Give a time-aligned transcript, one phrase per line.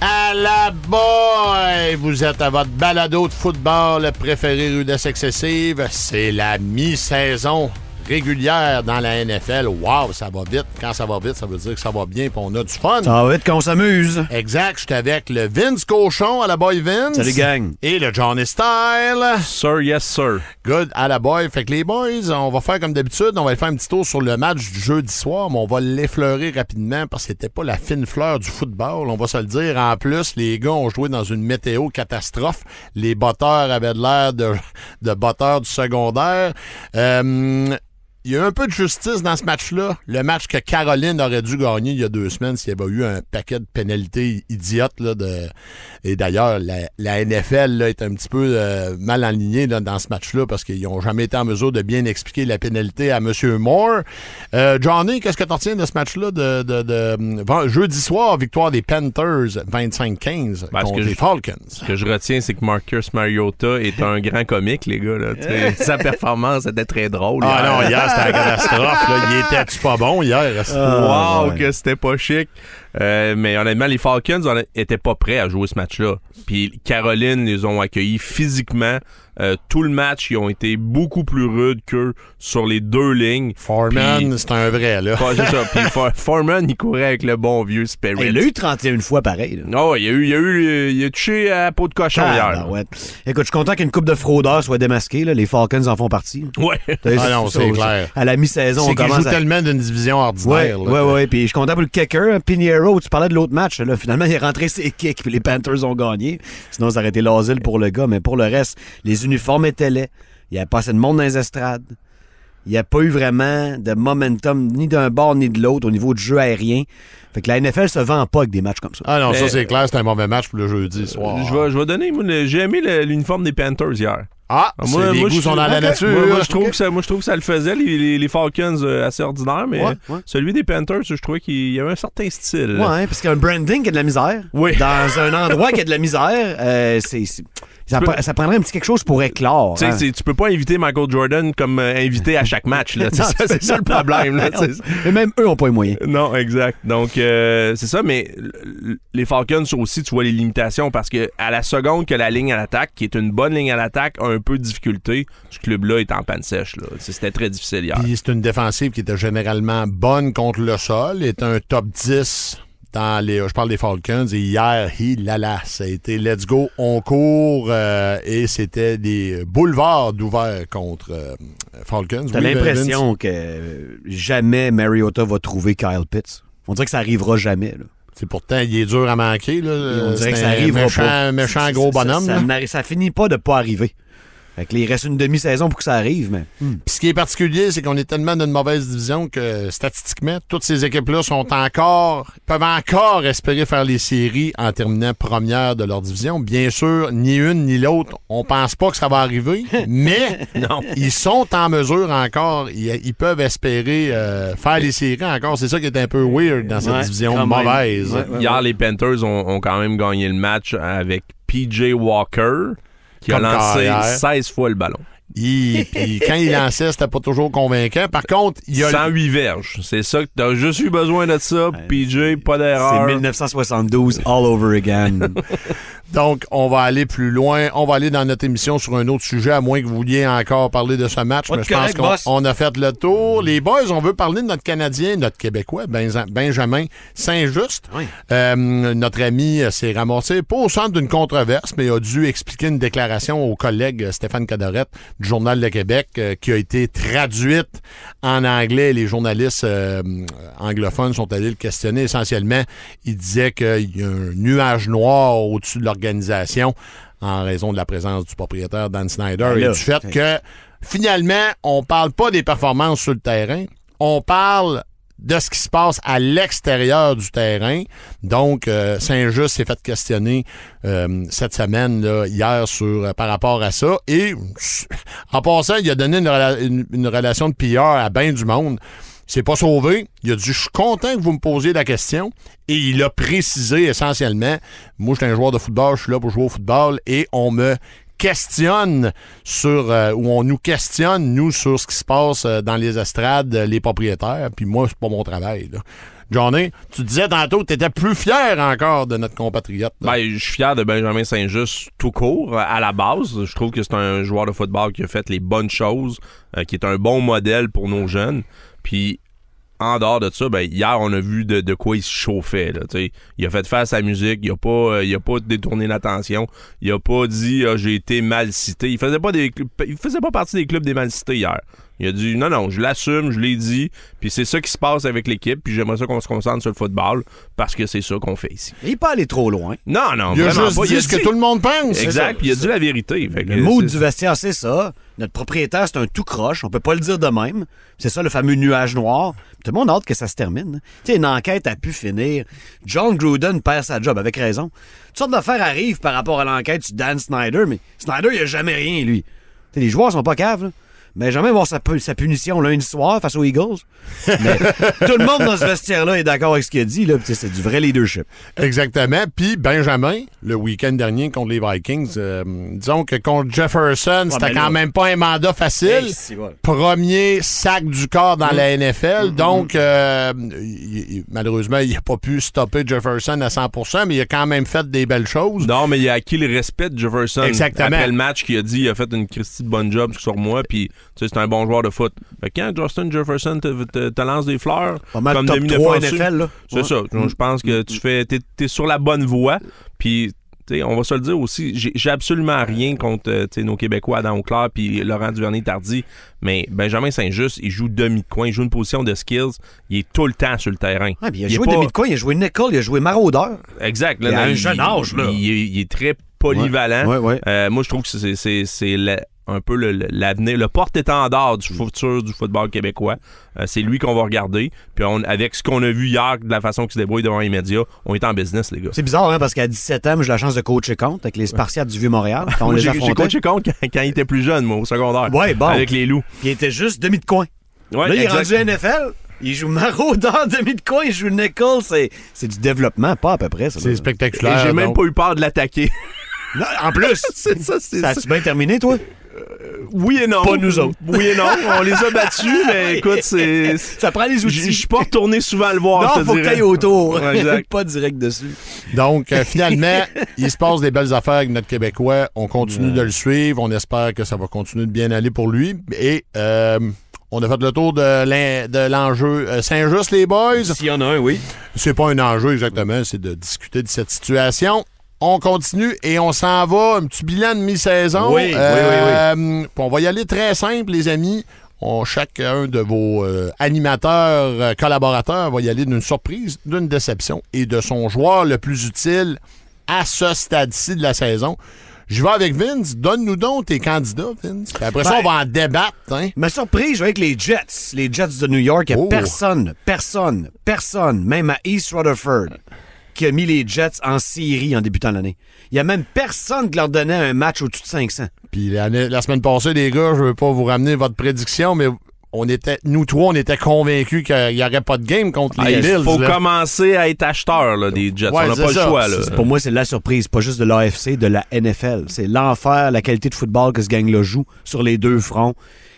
[0.00, 1.96] À la boy!
[1.96, 5.88] Vous êtes à votre balado de football préféré rudesse excessive.
[5.90, 7.70] C'est la mi-saison
[8.08, 9.66] régulière dans la NFL.
[9.68, 10.64] Wow, ça va vite.
[10.80, 12.72] Quand ça va vite, ça veut dire que ça va bien et on a du
[12.72, 13.02] fun.
[13.02, 14.24] Ça va vite qu'on s'amuse.
[14.30, 14.80] Exact.
[14.80, 17.16] J'étais avec le Vince Cochon à la boy Vince.
[17.16, 17.72] Salut, gang.
[17.82, 19.24] Et le Johnny Style.
[19.42, 20.40] Sir, yes, sir.
[20.64, 21.50] Good à la boy.
[21.50, 24.06] Fait que les boys, on va faire comme d'habitude, on va faire un petit tour
[24.06, 27.64] sur le match du jeudi soir, mais on va l'effleurer rapidement parce que c'était pas
[27.64, 29.10] la fine fleur du football.
[29.10, 29.76] On va se le dire.
[29.76, 32.62] En plus, les gars ont joué dans une météo catastrophe.
[32.94, 34.54] Les botteurs avaient de l'air de,
[35.02, 36.54] de botteurs du secondaire.
[36.96, 37.76] Euh,
[38.24, 39.96] il y a eu un peu de justice dans ce match-là.
[40.06, 42.90] Le match que Caroline aurait dû gagner il y a deux semaines s'il y avait
[42.92, 44.98] eu un paquet de pénalités idiotes.
[45.00, 45.46] Là, de...
[46.04, 49.98] Et d'ailleurs, la, la NFL là, est un petit peu euh, mal alignée là, dans
[49.98, 53.18] ce match-là parce qu'ils n'ont jamais été en mesure de bien expliquer la pénalité à
[53.18, 53.32] M.
[53.58, 54.00] Moore.
[54.54, 58.36] Euh, Johnny, qu'est-ce que tu retiens de ce match-là de, de, de- bon, jeudi soir,
[58.36, 61.52] victoire des Panthers 25-15 Ben, contre que les je- Falcons?
[61.68, 65.16] Ce que je retiens, c'est que Marcus Mariota est un grand comique, les gars.
[65.78, 67.42] Sa performance était très drôle.
[67.46, 69.08] Ah non, hier, c'était la catastrophe.
[69.08, 69.16] Là.
[69.30, 70.64] Il était-tu pas bon hier?
[70.74, 71.58] Ah, wow, ouais.
[71.58, 72.48] que c'était pas chic.
[73.00, 76.16] Euh, mais honnêtement, les Falcons on étaient pas prêts à jouer ce match-là.
[76.46, 78.98] Puis Caroline les ont accueillis physiquement.
[79.40, 83.52] Euh, tout le match, ils ont été beaucoup plus rudes qu'eux sur les deux lignes.
[83.54, 85.16] Foreman, c'est un vrai, là.
[85.16, 85.62] Ça.
[85.72, 88.18] Puis For- Foreman, il courait avec le bon vieux Spirit.
[88.20, 89.62] Il l'a eu 31 fois pareil.
[89.64, 92.22] Non, il a eu, il a eu, il a touché à la peau de cochon
[92.24, 92.64] Ah, hier.
[92.64, 92.84] ben ouais.
[93.26, 95.22] Écoute, je suis content qu'une coupe de fraudeurs soit démasquée.
[95.24, 95.34] là.
[95.34, 96.44] Les Falcons en font partie.
[96.56, 96.80] Ouais.
[97.04, 97.97] Ah non, c'est clair.
[98.14, 99.30] À la mi-saison, on commence joue à...
[99.30, 100.78] tellement d'une division ordinaire.
[100.78, 100.90] là.
[100.90, 101.26] ouais, ouais.
[101.26, 103.00] Puis je suis content pour le kicker, hein, Pinheiro.
[103.00, 103.80] Tu parlais de l'autre match.
[103.80, 103.96] Là.
[103.96, 106.40] Finalement, il est rentré ses kicks, puis les Panthers ont gagné.
[106.70, 108.06] Sinon, ça aurait été l'asile pour le gars.
[108.06, 110.10] Mais pour le reste, les uniformes étaient laids.
[110.50, 111.82] Il n'y avait pas assez de monde dans les estrades.
[112.66, 115.90] Il n'y a pas eu vraiment de momentum ni d'un bord ni de l'autre au
[115.90, 116.82] niveau du jeu aérien.
[117.34, 119.02] Fait que la NFL se vend pas avec des matchs comme ça.
[119.06, 121.36] Ah non, ça c'est clair, c'est un mauvais match pour le jeudi soir.
[121.44, 122.12] Je vais, je vais donner.
[122.46, 124.24] J'ai aimé l'uniforme des Panthers hier.
[124.50, 126.08] Ah, Ah, c'est- moi- les moi, goûts je sont dans la nature.
[126.08, 128.28] Moi, je trouve que ça, moi, je trouve que ça le faisait, les, les- les
[128.28, 130.20] Falcons euh, assez ordinaires, mais Ouais, ouais.
[130.24, 132.78] celui des Panthers, je trouvais qu'il y avait un certain style.
[132.80, 134.42] Ouais, parce qu'il y a un branding qui a de la misère.
[134.54, 134.74] Oui.
[134.78, 138.72] Dans un endroit qui a de la misère, euh, c'est, ça, peux- prendrait un petit
[138.72, 139.76] quelque chose pour éclore.
[139.82, 139.94] Hein.
[139.98, 142.96] tu peux pas inviter Michael Jordan comme euh, invité à chaque match.
[142.96, 143.08] là.
[143.12, 144.38] C'est ça, le problème.
[144.38, 144.48] là,
[145.12, 145.98] même eux ont pas les moyens.
[146.06, 146.78] Non, exact.
[146.84, 148.34] Donc, euh, c'est ça, mais
[149.14, 152.52] les Falcons aussi, tu vois les limitations parce que à la seconde que la ligne
[152.52, 155.58] à l'attaque, qui est une bonne ligne à l'attaque, a un peu de difficulté, ce
[155.58, 156.74] club-là est en panne sèche.
[156.98, 157.98] C'était très difficile hier.
[158.02, 162.58] Puis c'est une défensive qui était généralement bonne contre le sol, est un top 10
[162.92, 163.38] dans les.
[163.46, 167.00] Je parle des Falcons et hier, il là là, ça a été let's go, on
[167.00, 171.34] court euh, et c'était des boulevards d'ouvert contre euh,
[171.84, 172.26] Falcons.
[172.32, 176.42] T'as Oui, l'impression que jamais Mariota va trouver Kyle Pitts.
[176.68, 177.72] On dirait que ça arrivera jamais.
[177.78, 177.84] là.
[178.14, 179.60] C'est pourtant, il est dur à manquer.
[179.60, 179.72] Là.
[180.08, 181.32] on dirait que ça un arrivera méchant, pas.
[181.32, 182.24] méchant Ça- gros ça- bonhomme.
[182.24, 183.94] Ça, n'arri- ça finit pas de pas arriver.
[184.58, 186.44] Fait que là, il reste une demi-saison pour que ça arrive, mais.
[186.58, 190.38] Puis ce qui est particulier, c'est qu'on est tellement dans une mauvaise division que statistiquement,
[190.48, 195.84] toutes ces équipes-là sont encore, peuvent encore espérer faire les séries en terminant première de
[195.84, 196.40] leur division.
[196.40, 200.80] Bien sûr, ni une ni l'autre, on pense pas que ça va arriver, mais Non.
[200.96, 205.56] ils sont en mesure encore, ils, ils peuvent espérer euh, faire les séries encore.
[205.56, 208.12] C'est ça qui est un peu weird dans cette Ouais, division mauvaise.
[208.12, 208.40] Ouais, ouais.
[208.40, 212.72] Hier, les Panthers ont, ont quand même gagné le match avec PJ Walker,
[213.20, 214.04] qui Comme a lancé carrière.
[214.04, 214.98] 16 fois le ballon.
[215.34, 218.06] Puis quand il lançait, c'était pas toujours convaincant.
[218.10, 219.78] Par contre, il y a 108 verges.
[219.82, 221.70] C'est ça que t'as juste eu besoin de ça.
[221.88, 223.06] PJ, pas C'est d'erreur.
[223.06, 225.18] 1972 all over again.
[226.12, 227.68] Donc, on va aller plus loin.
[227.74, 230.26] On va aller dans notre émission sur un autre sujet, à moins que vous vouliez
[230.26, 231.50] encore parler de ce match.
[231.50, 231.92] Mais je pense
[232.24, 233.42] qu'on on a fait le tour.
[233.42, 237.84] Les boys, on veut parler de notre Canadien, notre Québécois, Benza- Benjamin Saint-Just.
[237.94, 238.04] Oui.
[238.32, 238.56] Euh,
[238.94, 242.78] notre ami euh, s'est ramassé, pas au centre d'une controverse, mais a dû expliquer une
[242.78, 244.88] déclaration au collègue euh, Stéphane Cadorette
[245.20, 247.80] du Journal de Québec euh, qui a été traduite
[248.22, 248.92] en anglais.
[248.92, 250.02] Les journalistes euh,
[250.58, 252.62] anglophones sont allés le questionner essentiellement.
[253.04, 256.74] Il disait qu'il y a un nuage noir au-dessus de l'organisation
[257.20, 260.38] en raison de la présence du propriétaire Dan Snyder Ben et du fait que
[260.82, 263.64] finalement, on parle pas des performances sur le terrain,
[263.98, 264.84] on parle
[265.18, 267.82] de ce qui se passe à l'extérieur du terrain.
[268.22, 270.44] Donc, euh, Saint-Just s'est fait questionner
[270.84, 273.98] euh, cette semaine, là, hier, sur, euh, par rapport à ça.
[274.06, 274.34] Et
[275.32, 278.44] en passant, il a donné une, rela- une- une relation de PR à bien du
[278.44, 278.78] monde.
[279.28, 280.06] Il s'est pas sauvé.
[280.22, 282.30] Il a dit, je suis content que vous me posiez la question.
[282.66, 284.56] Et il a précisé essentiellement,
[284.98, 287.28] moi, je suis un joueur de football, je suis là pour jouer au football et
[287.32, 287.76] on me
[288.16, 289.12] questionne
[289.44, 292.98] sur, euh, ou on nous questionne, nous, sur ce qui se passe euh, dans les
[292.98, 294.48] estrades, euh, les propriétaires.
[294.56, 295.70] Puis moi, c'est pas mon travail.
[296.30, 299.94] Johnny, tu disais tantôt que tu étais plus fier encore de notre compatriote.
[300.00, 303.44] Ben, je suis fier de Benjamin Saint-Just tout court, à la base.
[303.44, 306.18] Je trouve que c'est un joueur de football qui a fait les bonnes choses,
[306.56, 308.42] euh, qui est un bon modèle pour nos jeunes.
[308.82, 309.20] Puis,
[309.80, 312.72] en dehors de ça, ben, hier, on a vu de, quoi il se chauffait.
[313.38, 316.46] Il a fait faire sa musique, il a pas, euh, détourné l'attention,
[316.80, 318.90] il a pas dit ah, j'ai été mal cité.
[318.90, 319.50] Il faisait pas des,
[320.00, 321.60] faisait pas partie des clubs des mal cités hier.
[322.00, 323.90] Il a dit non, non, je l'assume, je l'ai dit,
[324.20, 326.70] puis c'est ça qui se passe avec l'équipe, puis j'aimerais ça qu'on se concentre sur
[326.70, 327.24] le football
[327.56, 328.72] parce que c'est ça qu'on fait ici.
[328.82, 329.76] Il n'est pas allé trop loin.
[329.86, 330.86] Non, non, il a vraiment juste pas.
[330.86, 332.00] dit Il a ce que tout le monde pense.
[332.00, 333.28] Exact, puis il a dit la vérité.
[333.28, 334.92] Fait Le c'est- du vestiaire, c'est ça.
[335.18, 336.62] Notre propriétaire, c'est un tout croche.
[336.62, 337.64] On peut pas le dire de même.
[337.98, 339.34] C'est ça, le fameux nuage noir.
[339.64, 340.80] Tout le monde a hâte que ça se termine.
[341.04, 342.44] Tu sais, une enquête a pu finir.
[342.86, 344.70] John Gruden perd sa job, avec raison.
[345.08, 348.46] Toutes sortes d'affaires arrivent par rapport à l'enquête sur Dan Snyder, mais Snyder, il a
[348.46, 349.22] jamais rien, lui.
[349.22, 349.28] Tu
[349.74, 350.70] sais, les joueurs sont pas caves, là.
[351.16, 353.76] Mais jamais voir sa, pu- sa punition lundi soir face aux Eagles.
[354.28, 354.36] Mais
[355.06, 357.06] tout le monde dans ce vestiaire-là est d'accord avec ce qu'il a dit.
[357.06, 357.16] Là.
[357.24, 358.24] C'est du vrai leadership.
[358.56, 359.24] Exactement.
[359.34, 364.64] Puis Benjamin, le week-end dernier contre les Vikings, euh, disons que contre Jefferson, c'était quand
[364.64, 366.08] là- même pas un mandat facile.
[366.62, 368.82] Premier sac du corps dans la Mm.
[368.82, 369.30] NFL.
[369.34, 374.20] Donc, euh, il- il- malheureusement, il n'a pas pu stopper Jefferson à 100% mais il
[374.20, 375.66] a quand même fait des belles choses.
[375.66, 377.42] Non, mais il a acquis le respect de Jefferson.
[377.42, 377.86] Exactement.
[377.88, 380.36] Après le match qu'il a dit, il a fait une Christie de bonne job sur
[380.36, 382.12] moi, puis sais, c'est un bon joueur de foot.
[382.40, 385.56] Fait que quand Justin Jefferson te, te- te lance des fleurs, Pas mal comme top
[385.56, 386.50] demi 3 défensif, NFL, là.
[386.68, 386.82] C'est Ouais.
[386.84, 387.02] ça.
[387.12, 389.58] Je pense que tu fais, t'es, t'es sur la bonne voie,
[389.98, 390.32] puis
[390.66, 393.64] tu sais, on va se le dire aussi, j'ai, absolument rien contre euh, tu sais,
[393.64, 396.04] nos Québécois Adam Auclair puis Laurent Duvernay-Tardy,
[396.42, 399.52] mais Benjamin Saint-Just, il joue demi-coin, il joue une position de skills,
[399.88, 401.12] il est tout le temps sur le terrain.
[401.22, 402.06] Ouais, puis il a joué pas- demi de quoi?
[402.06, 403.58] Il a joué nickel, il a joué maraudeur.
[403.80, 404.18] Exact.
[404.20, 405.24] Il a un jeune âge, là.
[405.32, 407.06] Il, est- il est très polyvalent.
[407.08, 407.40] Ouais, ouais.
[407.46, 410.68] Euh, moi, je trouve que c'est, c'est, c'est la- un peu le- le- l'avenir, le
[410.68, 413.16] porte-étendard du futur du football québécois.
[413.58, 414.70] Euh, c'est lui qu'on va regarder.
[414.94, 417.40] Puis on- avec ce qu'on a vu hier, de la façon qu'il se débrouille devant
[417.40, 418.90] les médias, on est en business, les gars.
[418.92, 421.46] C'est bizarre, hein, parce qu'à 17 ans, j'ai la chance de coacher contre avec les
[421.46, 422.46] Spartiates du Vieux-Montréal.
[422.58, 425.34] Quand j'ai, coaché contre quand, quand il était plus jeune, moi, au secondaire.
[425.34, 425.66] Ouais, bon.
[425.66, 426.22] Avec les loups.
[426.40, 427.46] Puis il était juste demi de coin.
[427.92, 429.12] Ouais, Là, il est rendu NFL.
[429.40, 431.78] Il joue maraudeur demi de coin, il joue nickel.
[431.82, 433.70] C'est, c'est du développement, pas à peu près.
[433.70, 434.58] Ça, C'est spectaculaire.
[434.66, 434.96] j'ai même donc.
[434.96, 435.90] pas eu peur de l'attaquer.
[436.56, 438.18] Non, en plus, c'est ça, c'est ça ça.
[438.20, 438.96] a-tu bien terminé, toi?
[439.92, 440.42] Oui et non.
[440.44, 440.94] Pas nous autres.
[441.06, 441.44] Oui et non.
[441.78, 443.76] On les a battus, mais écoute, c'est.
[443.78, 444.72] Ça prend les outils.
[444.72, 446.18] je suis pas retourné souvent le voir.
[446.18, 447.20] non, faut que autour.
[447.30, 447.68] Exact.
[447.70, 448.54] pas direct dessus.
[448.94, 450.02] Donc, euh, finalement,
[450.38, 452.28] il se passe des belles affaires avec notre Québécois.
[452.34, 453.62] On continue de le suivre.
[453.62, 455.76] On espère que ça va continuer de bien aller pour lui.
[455.98, 456.78] Et euh,
[457.30, 460.64] on a fait le tour de l'en- de l'enjeu euh, Saint-Just, les boys.
[460.64, 461.38] S'il y en a un, oui.
[461.76, 464.84] C'est pas un enjeu exactement, c'est de discuter de cette situation.
[465.20, 466.96] On continue et on s'en va.
[466.98, 468.34] Un petit bilan de mi-saison.
[468.34, 471.44] Oui, oui, Euh, puis On va y aller très simple, les amis.
[471.80, 477.40] On, chacun de vos euh, animateurs, euh, collaborateurs va y aller d'une surprise, d'une déception
[477.52, 479.38] et de son joueur le plus utile
[479.86, 481.56] à ce stade-ci de la saison.
[482.08, 482.96] Je vais avec Vince.
[482.96, 484.72] Donne-nous donc tes candidats, Vince.
[484.72, 485.94] Puis après ça, Ben- on va en débattre.
[486.10, 486.30] Hein?
[486.36, 487.92] Ma surprise, je vais avec les Jets.
[487.92, 488.86] Les Jets de New York.
[488.90, 489.08] Il n'y a Oh.
[489.08, 492.46] personne, personne, personne, même à East Rutherford,
[493.18, 495.36] qui a mis les Jets en série en débutant l'année.
[495.70, 498.26] Il n'y a même personne qui leur donnait un match au-dessus de 500.
[498.52, 501.88] Puis la semaine passée, les gars, je veux pas vous ramener votre prédiction, mais
[502.32, 505.74] on était, nous trois, on était convaincus qu'il n'y aurait pas de game contre les
[505.74, 505.94] Ah, Bills.
[505.98, 506.30] Il faut là.
[506.30, 508.28] commencer à être acheteur là, des Jets.
[508.30, 508.84] Ouais, on n'a pas ça.
[508.84, 509.08] le choix.
[509.08, 509.16] Là.
[509.34, 512.04] Pour moi, c'est la surprise, pas juste de l'AFC, de la NFL.
[512.06, 515.54] C'est l'enfer, la qualité de football que ce gang-là joue sur les deux fronts.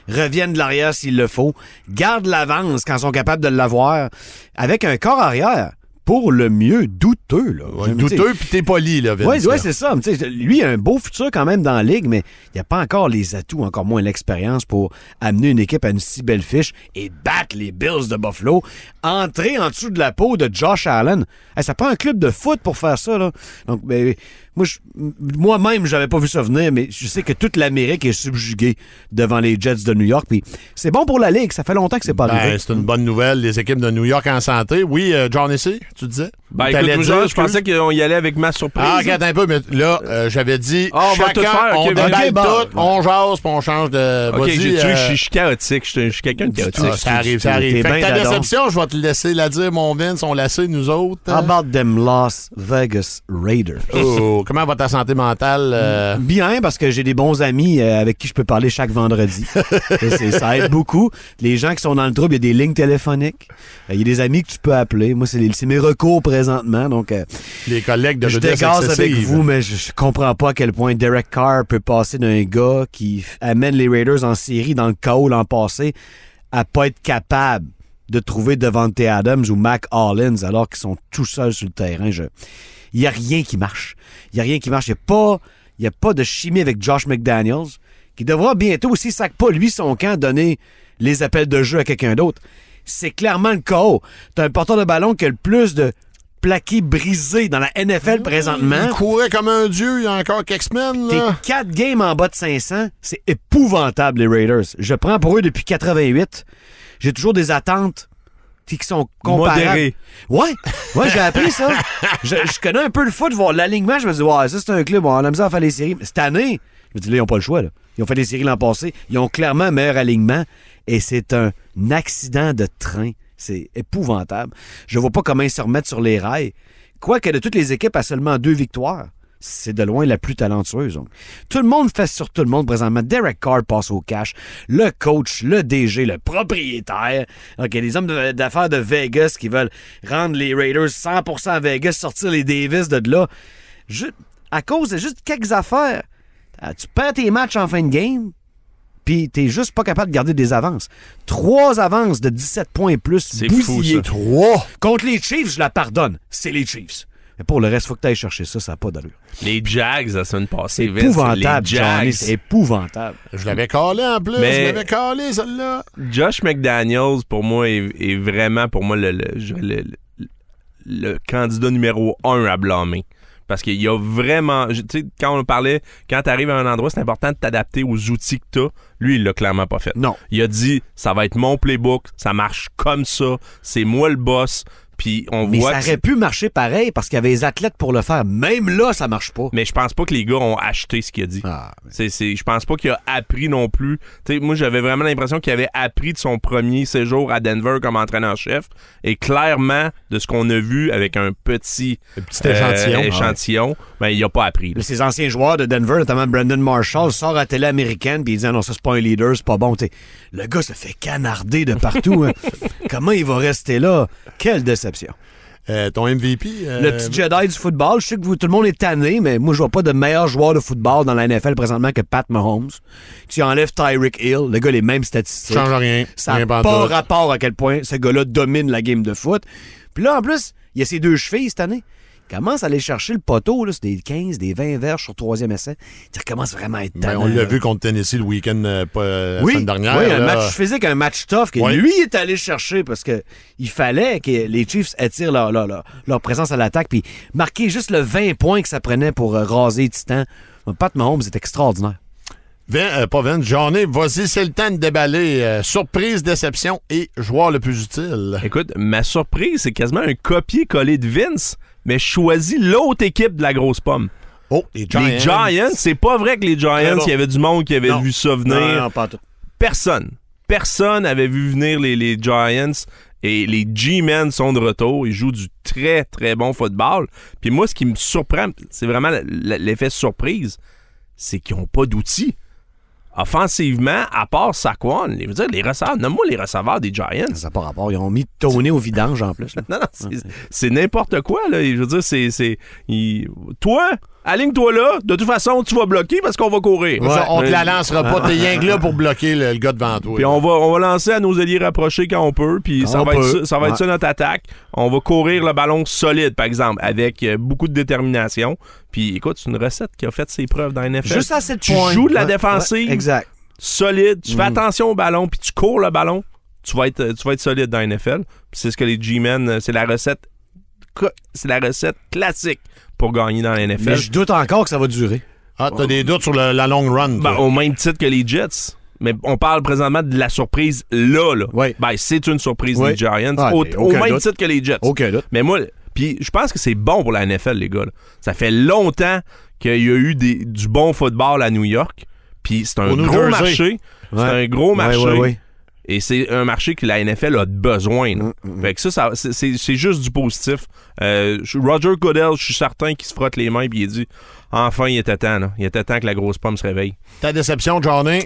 [0.08, 1.52] Reviennent de l'arrière s'il le faut.
[1.90, 4.08] Gardent l'avance quand ils sont capables de l'avoir.
[4.56, 5.72] Avec un corps arrière,
[6.10, 7.52] pour le mieux, douteux.
[7.52, 7.66] Là.
[7.72, 9.14] Ouais, douteux, puis t'es poli, là.
[9.16, 9.94] Oui, ouais, c'est ça.
[9.94, 12.64] Lui, il a un beau futur quand même dans la ligue, mais il n'y a
[12.64, 14.90] pas encore les atouts, encore moins l'expérience pour
[15.20, 18.60] amener une équipe à une si belle fiche et battre les Bills de Buffalo.
[19.04, 21.26] Entrer en dessous de la peau de Josh Allen.
[21.56, 23.16] Hey, ça prend un club de foot pour faire ça.
[23.16, 23.30] Là.
[23.68, 24.16] Donc, ben,
[24.56, 24.78] moi, je-
[25.20, 28.76] moi-même, j'avais pas vu ça venir, mais je sais que toute l'Amérique est subjuguée
[29.12, 30.26] devant les Jets de New York.
[30.28, 30.42] Puis
[30.74, 31.52] c'est bon pour la Ligue.
[31.52, 32.58] Ça fait longtemps que c'est pas Ben, arrivé.
[32.58, 33.40] c'est une bonne nouvelle.
[33.40, 34.82] Les équipes de New York en santé.
[34.82, 36.30] Oui, euh, John Essay, tu disais?
[36.50, 38.84] Ben, T'allais écoute, dire, je pensais qu'on y allait avec ma surprise.
[38.86, 41.74] Ah, regarde un peu, mais là, euh, j'avais dit, Ah, on va chacun, tout faire,
[41.78, 42.42] on ben, déballe ok, bon.
[42.42, 44.30] tout, on jase, puis on change de...
[44.36, 45.84] Ok, tué, euh, je suis- je suis chaotique.
[45.86, 46.84] Je suis- je suis quelqu'un de chaotique.
[46.92, 47.82] ah, ça arrive, ça arrive.
[47.82, 50.66] Fait bien ta déception, je vais te laisser la dire, mon Vince, on l'a laissé,
[50.66, 51.20] nous autres.
[51.28, 53.82] How about them Las Vegas Raiders?
[53.94, 55.70] Oh, comment va ta santé mentale?
[55.72, 56.16] euh?
[56.18, 59.46] Bien, parce que j'ai des bons amis euh, avec qui je peux parler chaque vendredi.
[60.40, 61.10] Ça aide beaucoup.
[61.40, 63.46] Les gens qui sont dans le trouble, il y a des lignes téléphoniques.
[63.88, 65.14] Euh, Il y a des amis que tu peux appeler.
[65.14, 66.88] Moi, c'est mes recours présentement.
[66.88, 67.14] Donc,
[67.68, 70.96] les collègues de je dégaze avec vous, mais je, je comprends pas à quel point
[70.96, 75.28] Derek Carr peut passer d'un gars qui amène les Raiders en série dans le chaos
[75.28, 75.92] l'an passé
[76.50, 77.66] à pas être capable
[78.10, 82.10] de trouver Devante Adams ou Mac Hollins alors qu'ils sont tout seuls sur le terrain.
[82.10, 82.24] Je...
[82.92, 83.96] Il y a rien qui marche.
[84.32, 84.88] Il y a rien qui marche.
[84.88, 85.40] Il y a pas,
[85.78, 87.68] y a pas de chimie avec Josh McDaniels
[88.16, 90.58] qui devra bientôt, s'il sac pas lui son camp, donner
[90.98, 92.42] les appels de jeu à quelqu'un d'autre.
[92.84, 94.02] C'est clairement le chaos.
[94.34, 95.92] T'as un porteur de ballon qui a le plus de
[96.42, 98.84] plaqués brisés dans la NFL présentement.
[98.84, 101.08] Il courait comme un dieu il y a encore quelques semaines.
[101.08, 101.38] T'es Là.
[101.42, 102.88] 4 games en bas de 500.
[103.00, 104.64] C'est épouvantable, les Raiders.
[104.78, 106.44] Je prends pour eux depuis 88.
[106.98, 108.09] J'ai toujours des attentes
[108.78, 109.92] qui sont comparables.
[110.28, 110.54] Ouais,
[110.94, 111.68] ouais, j'ai appris ça.
[112.22, 113.98] je, je connais un peu le foot, voir l'alignement.
[113.98, 115.04] Je me dis, ouais, ça, c'est un club.
[115.04, 115.96] On a misère à faire les séries.
[115.98, 116.60] Mais cette année,
[116.94, 117.62] je me dis, là, ils n'ont pas le choix.
[117.62, 117.70] Là.
[117.98, 118.94] Ils ont fait les séries l'an passé.
[119.10, 120.44] Ils ont clairement un meilleur alignement.
[120.86, 121.52] Et c'est un
[121.90, 123.12] accident de train.
[123.36, 124.54] C'est épouvantable.
[124.86, 126.52] Je vois pas comment ils se remettent sur les rails.
[127.00, 129.08] Quoique de toutes les équipes à seulement deux victoires,
[129.40, 130.94] c'est de loin la plus talentueuse.
[130.94, 131.08] donc.
[131.48, 133.02] Tout le monde fait sur tout le monde présentement.
[133.02, 134.34] Derek Carr passe au cash.
[134.68, 137.24] Le coach, le DG, le propriétaire.
[137.58, 139.70] OK, les hommes de- d'affaires de Vegas qui veulent
[140.06, 143.26] rendre les Raiders 100% à Vegas, sortir les Davis de là.
[144.50, 146.02] À cause de juste quelques affaires.
[146.60, 148.32] Ah, Tu perds tes matchs en fin de game,
[149.04, 150.88] puis t'es juste pas capable de garder des avances.
[151.24, 154.02] Trois avances de 17 points et plus, C'est fou, ça.
[154.02, 154.66] Trois?
[154.80, 156.18] Contre les Chiefs, je la pardonne.
[156.28, 157.06] C'est les Chiefs.
[157.40, 159.10] Mais pour le reste, faut que tu ailles chercher ça, ça n'a pas d'allure.
[159.42, 160.90] Les Jags la semaine passée.
[160.94, 161.76] C'est épouvantable, les.
[161.76, 162.12] Jags.
[162.12, 163.16] C'est épouvantable.
[163.32, 164.38] Je l'avais calé en plus.
[164.38, 165.82] Mais- Je l'avais calé, celle-là.
[166.10, 170.28] Josh McDaniels, pour moi, est, est vraiment, pour moi, le, le, je dirais le- le-
[171.12, 173.06] le candidat numéro un à blâmer.
[173.46, 174.68] Parce qu'il y a vraiment.
[174.68, 175.80] Tu sais, quand on parlait,
[176.10, 178.68] quand tu arrives à un endroit, c'est important de t'adapter aux outils que tu
[179.00, 179.96] Lui, il l'a clairement pas fait.
[179.96, 180.14] Non.
[180.30, 184.16] Il a dit ça va être mon playbook, ça marche comme ça, c'est moi le
[184.16, 184.64] boss.
[185.00, 187.72] Puis on Mais voit ça aurait pu marcher pareil parce qu'il y avait les athlètes
[187.78, 188.22] pour le faire.
[188.26, 189.48] Même là, ça marche pas.
[189.54, 191.40] Mais je pense pas que les gars ont acheté ce qu'il a dit.
[191.42, 193.96] Ah, C'est, c'est, je pense pas qu'il a appris non plus.
[194.26, 197.78] Tu sais, moi, j'avais vraiment l'impression qu'il avait appris de son premier séjour à Denver
[197.80, 198.68] comme entraîneur-chef.
[199.02, 203.00] Et clairement, de ce qu'on a vu avec un petit, Un petit échantillon.
[203.00, 204.74] euh, échantillon, ben, il a pas appris.
[204.74, 204.82] là.
[204.82, 208.38] Ces anciens joueurs de Denver, notamment Brandon Marshall, sort à la télé américaine puis il
[208.40, 209.74] dit Ah non, ça c'est pas un leader, c'est pas bon.
[209.76, 209.88] T'sais,
[210.32, 212.24] le gars se fait canarder de partout.
[212.24, 212.32] hein.
[212.90, 214.08] Comment il va rester là?
[214.36, 214.89] Quelle déception.
[215.68, 216.48] Euh, ton MVP.
[216.64, 219.20] euh, Le petit Jedi du football, je sais que vous, tout le monde est tanné,
[219.20, 222.00] mais moi, je vois pas de meilleur joueur de football dans la NFL présentement que
[222.00, 222.70] Pat Mahomes.
[223.28, 225.56] Tu enlèves Tyreek Hill, le gars les mêmes statistiques.
[225.56, 226.06] change rien.
[226.16, 229.42] Ça Rien n'a pas rapport à quel point ce gars-là domine la game de foot.
[229.94, 231.84] Puis là, en plus, il y a ses deux chevilles cette année.
[232.30, 235.50] Commence à aller chercher le poteau, là, c'est des 15, des 20 verges sur troisième
[235.50, 235.74] essai.
[236.14, 237.44] Il recommence vraiment à être Ben, tannant, on l'a là.
[237.44, 239.98] vu contre Tennessee le week-end euh, pas, euh, la Oui, semaine dernière.
[239.98, 240.36] oui, un là.
[240.36, 241.74] match physique, un match tough que Ouais.
[241.74, 243.22] lui est allé chercher parce que
[243.58, 247.02] il fallait que les Chiefs attirent leur, leur, leur- leur présence à l'attaque puis
[247.34, 250.24] marquer juste le 20 points que ça prenait pour euh, raser Titan.
[250.78, 251.96] Pat Mahomes est extraordinaire.
[252.68, 255.40] Vin- euh, pas Vince, journée, vas-y, c'est le temps de déballer.
[255.42, 258.38] euh, surprise, déception et joueur le plus utile.
[258.44, 263.42] Écoute, ma surprise, c'est quasiment un copier-coller de Vince, mais je choisis l'autre équipe de
[263.42, 264.08] la grosse pomme.
[264.50, 265.00] Oh, les Giants.
[265.06, 267.02] Les Giants, c'est pas vrai que les Giants, bon.
[267.06, 268.00] il y avait du monde qui avait Non.
[268.00, 268.58] vu ça venir.
[268.60, 269.18] Non, non, pas tout.
[269.58, 270.10] personne,
[270.48, 272.72] personne avait vu venir les, les Giants
[273.22, 275.06] et les G-Men sont de retour.
[275.06, 277.06] Ils jouent du très, très bon football.
[277.40, 280.58] Puis moi, ce qui me surprend, c'est vraiment l'effet surprise,
[281.16, 282.34] c'est qu'ils n'ont pas d'outils.
[283.16, 287.34] Offensivement, à part Saquon, je veux dire, les receveurs, nomme-moi les receveurs des Giants.
[287.34, 287.90] Ça n'a pas rapport.
[287.90, 289.54] Ils ont mis Tony au vidange en plus.
[289.68, 290.10] Non, non,
[290.50, 291.62] c'est- n'importe quoi, là.
[291.62, 292.58] Je veux dire, c'est.
[293.60, 293.90] Toi,
[294.24, 294.98] aligne-toi là.
[295.02, 297.02] De toute façon, tu vas bloquer parce qu'on va courir.
[297.10, 298.20] Ça, on te la lancera pas.
[298.22, 300.14] T'es rien que là pour bloquer le, le gars devant toi.
[300.16, 302.60] Puis on va, on va lancer à nos alliés rapprochés quand on peut.
[302.62, 303.38] Puis ça va, être peut.
[303.40, 303.78] ça, ça va être Ouais.
[303.78, 304.44] ça notre attaque.
[304.74, 308.56] On va courir le ballon solide, par exemple, avec euh, beaucoup de détermination.
[308.92, 311.14] Puis écoute, c'est une recette qui a fait ses preuves dans la NFL.
[311.14, 313.28] Juste assez de tu joues de la Ouais, défensive ouais, exact.
[313.58, 314.56] solide, tu fais Mm.
[314.56, 316.24] attention au ballon, puis tu cours le ballon.
[316.62, 318.18] Tu vas être, tu vas être solide dans la NFL.
[318.50, 320.28] Puis c'est ce que les G-Men, euh, c'est la recette,
[321.34, 322.60] c'est la recette classique
[323.00, 323.82] pour gagner dans la NFL.
[323.84, 325.22] Mais je doute encore que ça va durer.
[325.58, 327.08] Ah, t'as des doutes sur le- la long run.
[327.18, 327.40] Ben, toi.
[327.40, 328.76] au même titre que les Jets.
[329.00, 331.34] Mais on parle présentement de la surprise là.
[331.34, 331.46] là.
[331.54, 331.74] Oui.
[331.78, 332.90] Ben, c'est une surprise Oui.
[332.90, 333.34] des Giants.
[333.38, 334.20] Ah, au, mais au aucun même doute.
[334.20, 334.78] titre que les Jets.
[334.82, 335.24] Aucun doute.
[335.32, 335.60] Mais moi,
[335.94, 337.86] puis je pense que c'est bon pour la NFL, les gars.
[337.86, 337.90] là.
[338.20, 339.20] Ça fait longtemps
[339.58, 342.04] qu'il y a eu des- du bon football à New York.
[342.42, 343.30] Puis c'est un Au New gros Jersey.
[343.30, 343.76] marché.
[344.12, 344.22] C'est Ouais.
[344.44, 344.98] un gros Ouais, marché.
[344.98, 345.38] ouais, ouais.
[345.92, 348.14] Et c'est un marché que la NFL a besoin.
[348.16, 348.32] là.
[348.44, 350.66] Mm, Fait que ça, ça- c'est- juste du positif.
[351.02, 354.06] Euh, Roger Goodell, je suis certain qu'il se frotte les mains et il dit
[354.52, 355.38] enfin, il était temps.
[355.40, 355.52] là.
[355.58, 356.94] Il était temps que la grosse pomme se réveille.
[357.20, 358.20] Ta déception, Johnny?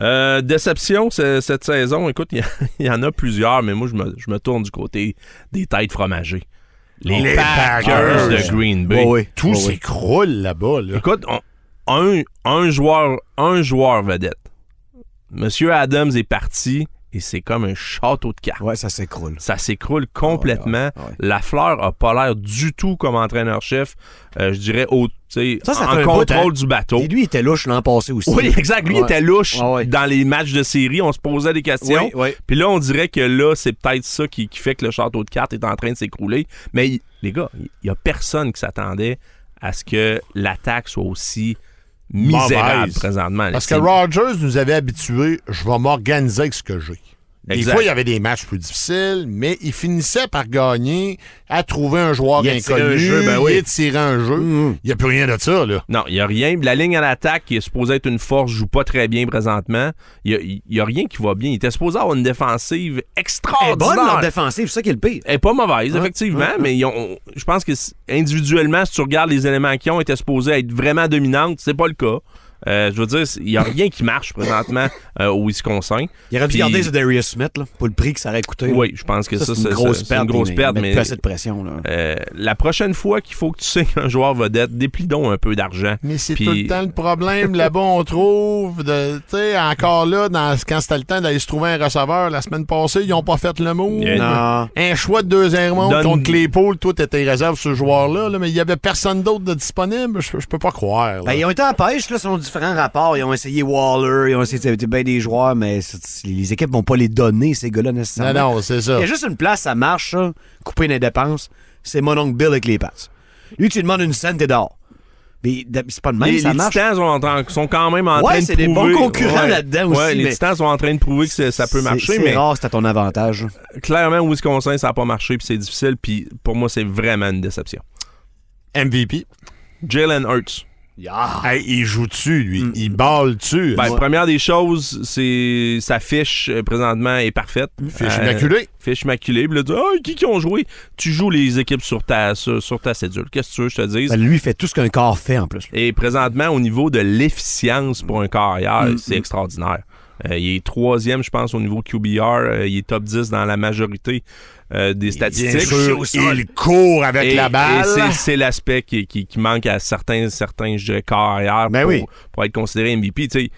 [0.00, 2.30] Euh, déception cette saison, écoute,
[2.80, 5.14] il y, en a plusieurs, mais moi, je me, je me tourne du côté
[5.52, 6.42] des têtes fromagées.
[7.02, 8.28] Les, Les Packers, Packers.
[8.30, 9.28] de Green Bay.
[9.36, 10.80] Tout s'écroule là-bas.
[10.82, 10.96] Là.
[10.98, 11.40] Écoute, on-
[11.88, 14.38] un, un joueur un joueur vedette.
[15.30, 18.60] Monsieur Adams est parti et c'est comme un château de cartes.
[18.60, 19.34] Ouais, ça s'écroule.
[19.38, 20.90] Ça s'écroule complètement.
[20.96, 21.14] Ouais, ouais.
[21.18, 23.94] La fleur a pas l'air du tout comme entraîneur-chef.
[24.40, 26.98] euh, je dirais au, Ça, ça en bout, contrôle du bateau.
[27.00, 28.30] Et lui, il était louche l'an passé aussi.
[28.30, 28.86] Oui, exact.
[28.88, 29.04] Lui, il Ouais.
[29.04, 31.02] était louche dans les matchs de série.
[31.02, 32.10] On se posait des questions.
[32.46, 35.22] Puis là, on dirait que là, c'est peut-être ça qui, qui fait que le château
[35.24, 36.46] de cartes est en train de s'écrouler.
[36.72, 39.18] Mais les gars, il y a personne qui s'attendait
[39.60, 41.56] à ce que l'attaque soit aussi
[42.12, 43.50] misérable présentement.
[43.52, 47.00] Parce que Rogers nous avait habitués, je vais m'organiser avec ce que j'ai.
[47.44, 47.72] Des Exact.
[47.72, 51.18] fois, il y avait des matchs plus difficiles, mais il finissait par gagner,
[51.48, 53.54] à trouver un joueur Il a inconnu, un jeu, ben oui.
[53.54, 54.38] il a tiré un jeu.
[54.84, 55.84] Il n'y a plus rien de ça, là.
[55.88, 56.54] Non, il n'y a rien.
[56.62, 59.90] La ligne à l'attaque qui est supposée être une force joue pas très bien présentement.
[60.24, 61.50] Il n'y a, rien qui va bien.
[61.50, 63.76] Il était supposé avoir une défensive Elle est extraordinaire.
[63.76, 65.20] bonne, leur défensive, c'est ça qui est le pire.
[65.24, 67.72] Elle est pas mauvaise, effectivement, mais ils ont- je pense que
[68.08, 71.88] individuellement, si tu regardes les éléments qui ont été supposés être vraiment dominantes, c'est pas
[71.88, 72.18] le cas.
[72.68, 74.86] Euh, je veux dire, il n'y a rien qui marche présentement
[75.20, 76.06] euh, au Wisconsin.
[76.30, 78.66] Il aurait dû garder Darius Smith, là, pour le prix que ça aurait coûté.
[78.68, 78.72] là.
[78.74, 80.22] Oui, je pense que ça, Ça, c'est une grosse perte.
[80.24, 81.64] une grosse mais- perte, mais mais plus assez de pression.
[81.64, 81.72] Là.
[81.88, 85.38] euh, la prochaine fois qu'il faut que tu signes un joueur vedette, déplie donc un
[85.38, 85.96] peu d'argent.
[86.02, 87.54] Mais c'est Puis- tout le temps le problème.
[87.54, 91.46] Là-bas, on trouve, de- tu sais, encore là, dans, quand c'était le temps d'aller se
[91.46, 94.02] trouver un receveur, la semaine passée, ils n'ont pas fait le move.
[94.02, 94.18] Yeah.
[94.18, 94.68] Non.
[94.76, 98.38] Un choix de deuxième ronde Donne- contre Claypool, tout était réserve sur ce joueur-là, là,
[98.38, 100.20] mais il y avait personne d'autre de disponible.
[100.22, 101.22] Je, je peux pas croire.
[101.24, 103.16] Ben, ils ont été en pêche, là, selon différents rapports.
[103.16, 106.70] Ils ont essayé Waller, ils ont essayé de bien des joueurs, mais c'est- les équipes
[106.70, 108.54] vont pas les donner, ces gars-là, non, nécessairement.
[108.54, 109.00] non, c'est Il ça.
[109.00, 110.32] y a juste une place, ça marche, ça.
[110.64, 111.48] Couper les dépenses.
[111.82, 112.92] C'est mon oncle Bill avec les Pats.
[113.58, 114.78] Lui, tu lui demandes une scène, t'es dehors.
[115.44, 116.70] Mais c'est pas de même, les, ça les marche.
[116.74, 118.94] Titans sont, en train- sont quand même en Ouais, train de c'est des bons prouver-
[118.94, 121.66] concurrents là-dedans aussi, Ouais, les mais- Titans sont en train de prouver que c'est- ça
[121.66, 123.46] peut C'est- marcher, C'est mais rare, c'est à ton avantage.
[123.82, 127.40] clairement, Wisconsin, ça n'a pas marché, puis c'est difficile, puis pour moi, c'est vraiment une
[127.40, 127.82] déception.
[128.74, 129.26] MVP.
[129.88, 130.64] Jalen Hurts.
[131.44, 132.64] Hey, il joue dessus, lui.
[132.74, 133.74] Il balle dessus.
[133.76, 137.70] Ben, première des choses, c'est sa fiche euh, présentement est parfaite.
[137.88, 138.68] Fiche Euh, immaculée.
[138.78, 139.48] Fiche immaculée.
[139.48, 140.66] Puis là, tu Ah, qui qui ont joué?
[140.96, 143.24] Tu joues les équipes sur ta, sur, sur ta cédule.
[143.32, 144.10] Qu'est-ce que tu veux que je te dise?
[144.10, 145.64] Ben, lui, il fait tout ce qu'un corps fait en plus.
[145.72, 149.80] Et présentement, au niveau de l'efficience pour un carrière, Mm, c'est extraordinaire.
[150.30, 152.22] Euh, il est troisième, je pense, au niveau QBR.
[152.22, 154.22] Euh, il est top 10 dans la majorité
[154.74, 155.60] euh, des Bien statistiques.
[155.62, 157.84] sûr, il court avec Et- la balle.
[158.12, 162.04] c'est- l'aspect qui, qui- qui manque à certains, certains je dirais, carrières Ben pour, oui.
[162.32, 163.28] pour être considéré MVP.
[163.28, 163.50] Tu sais,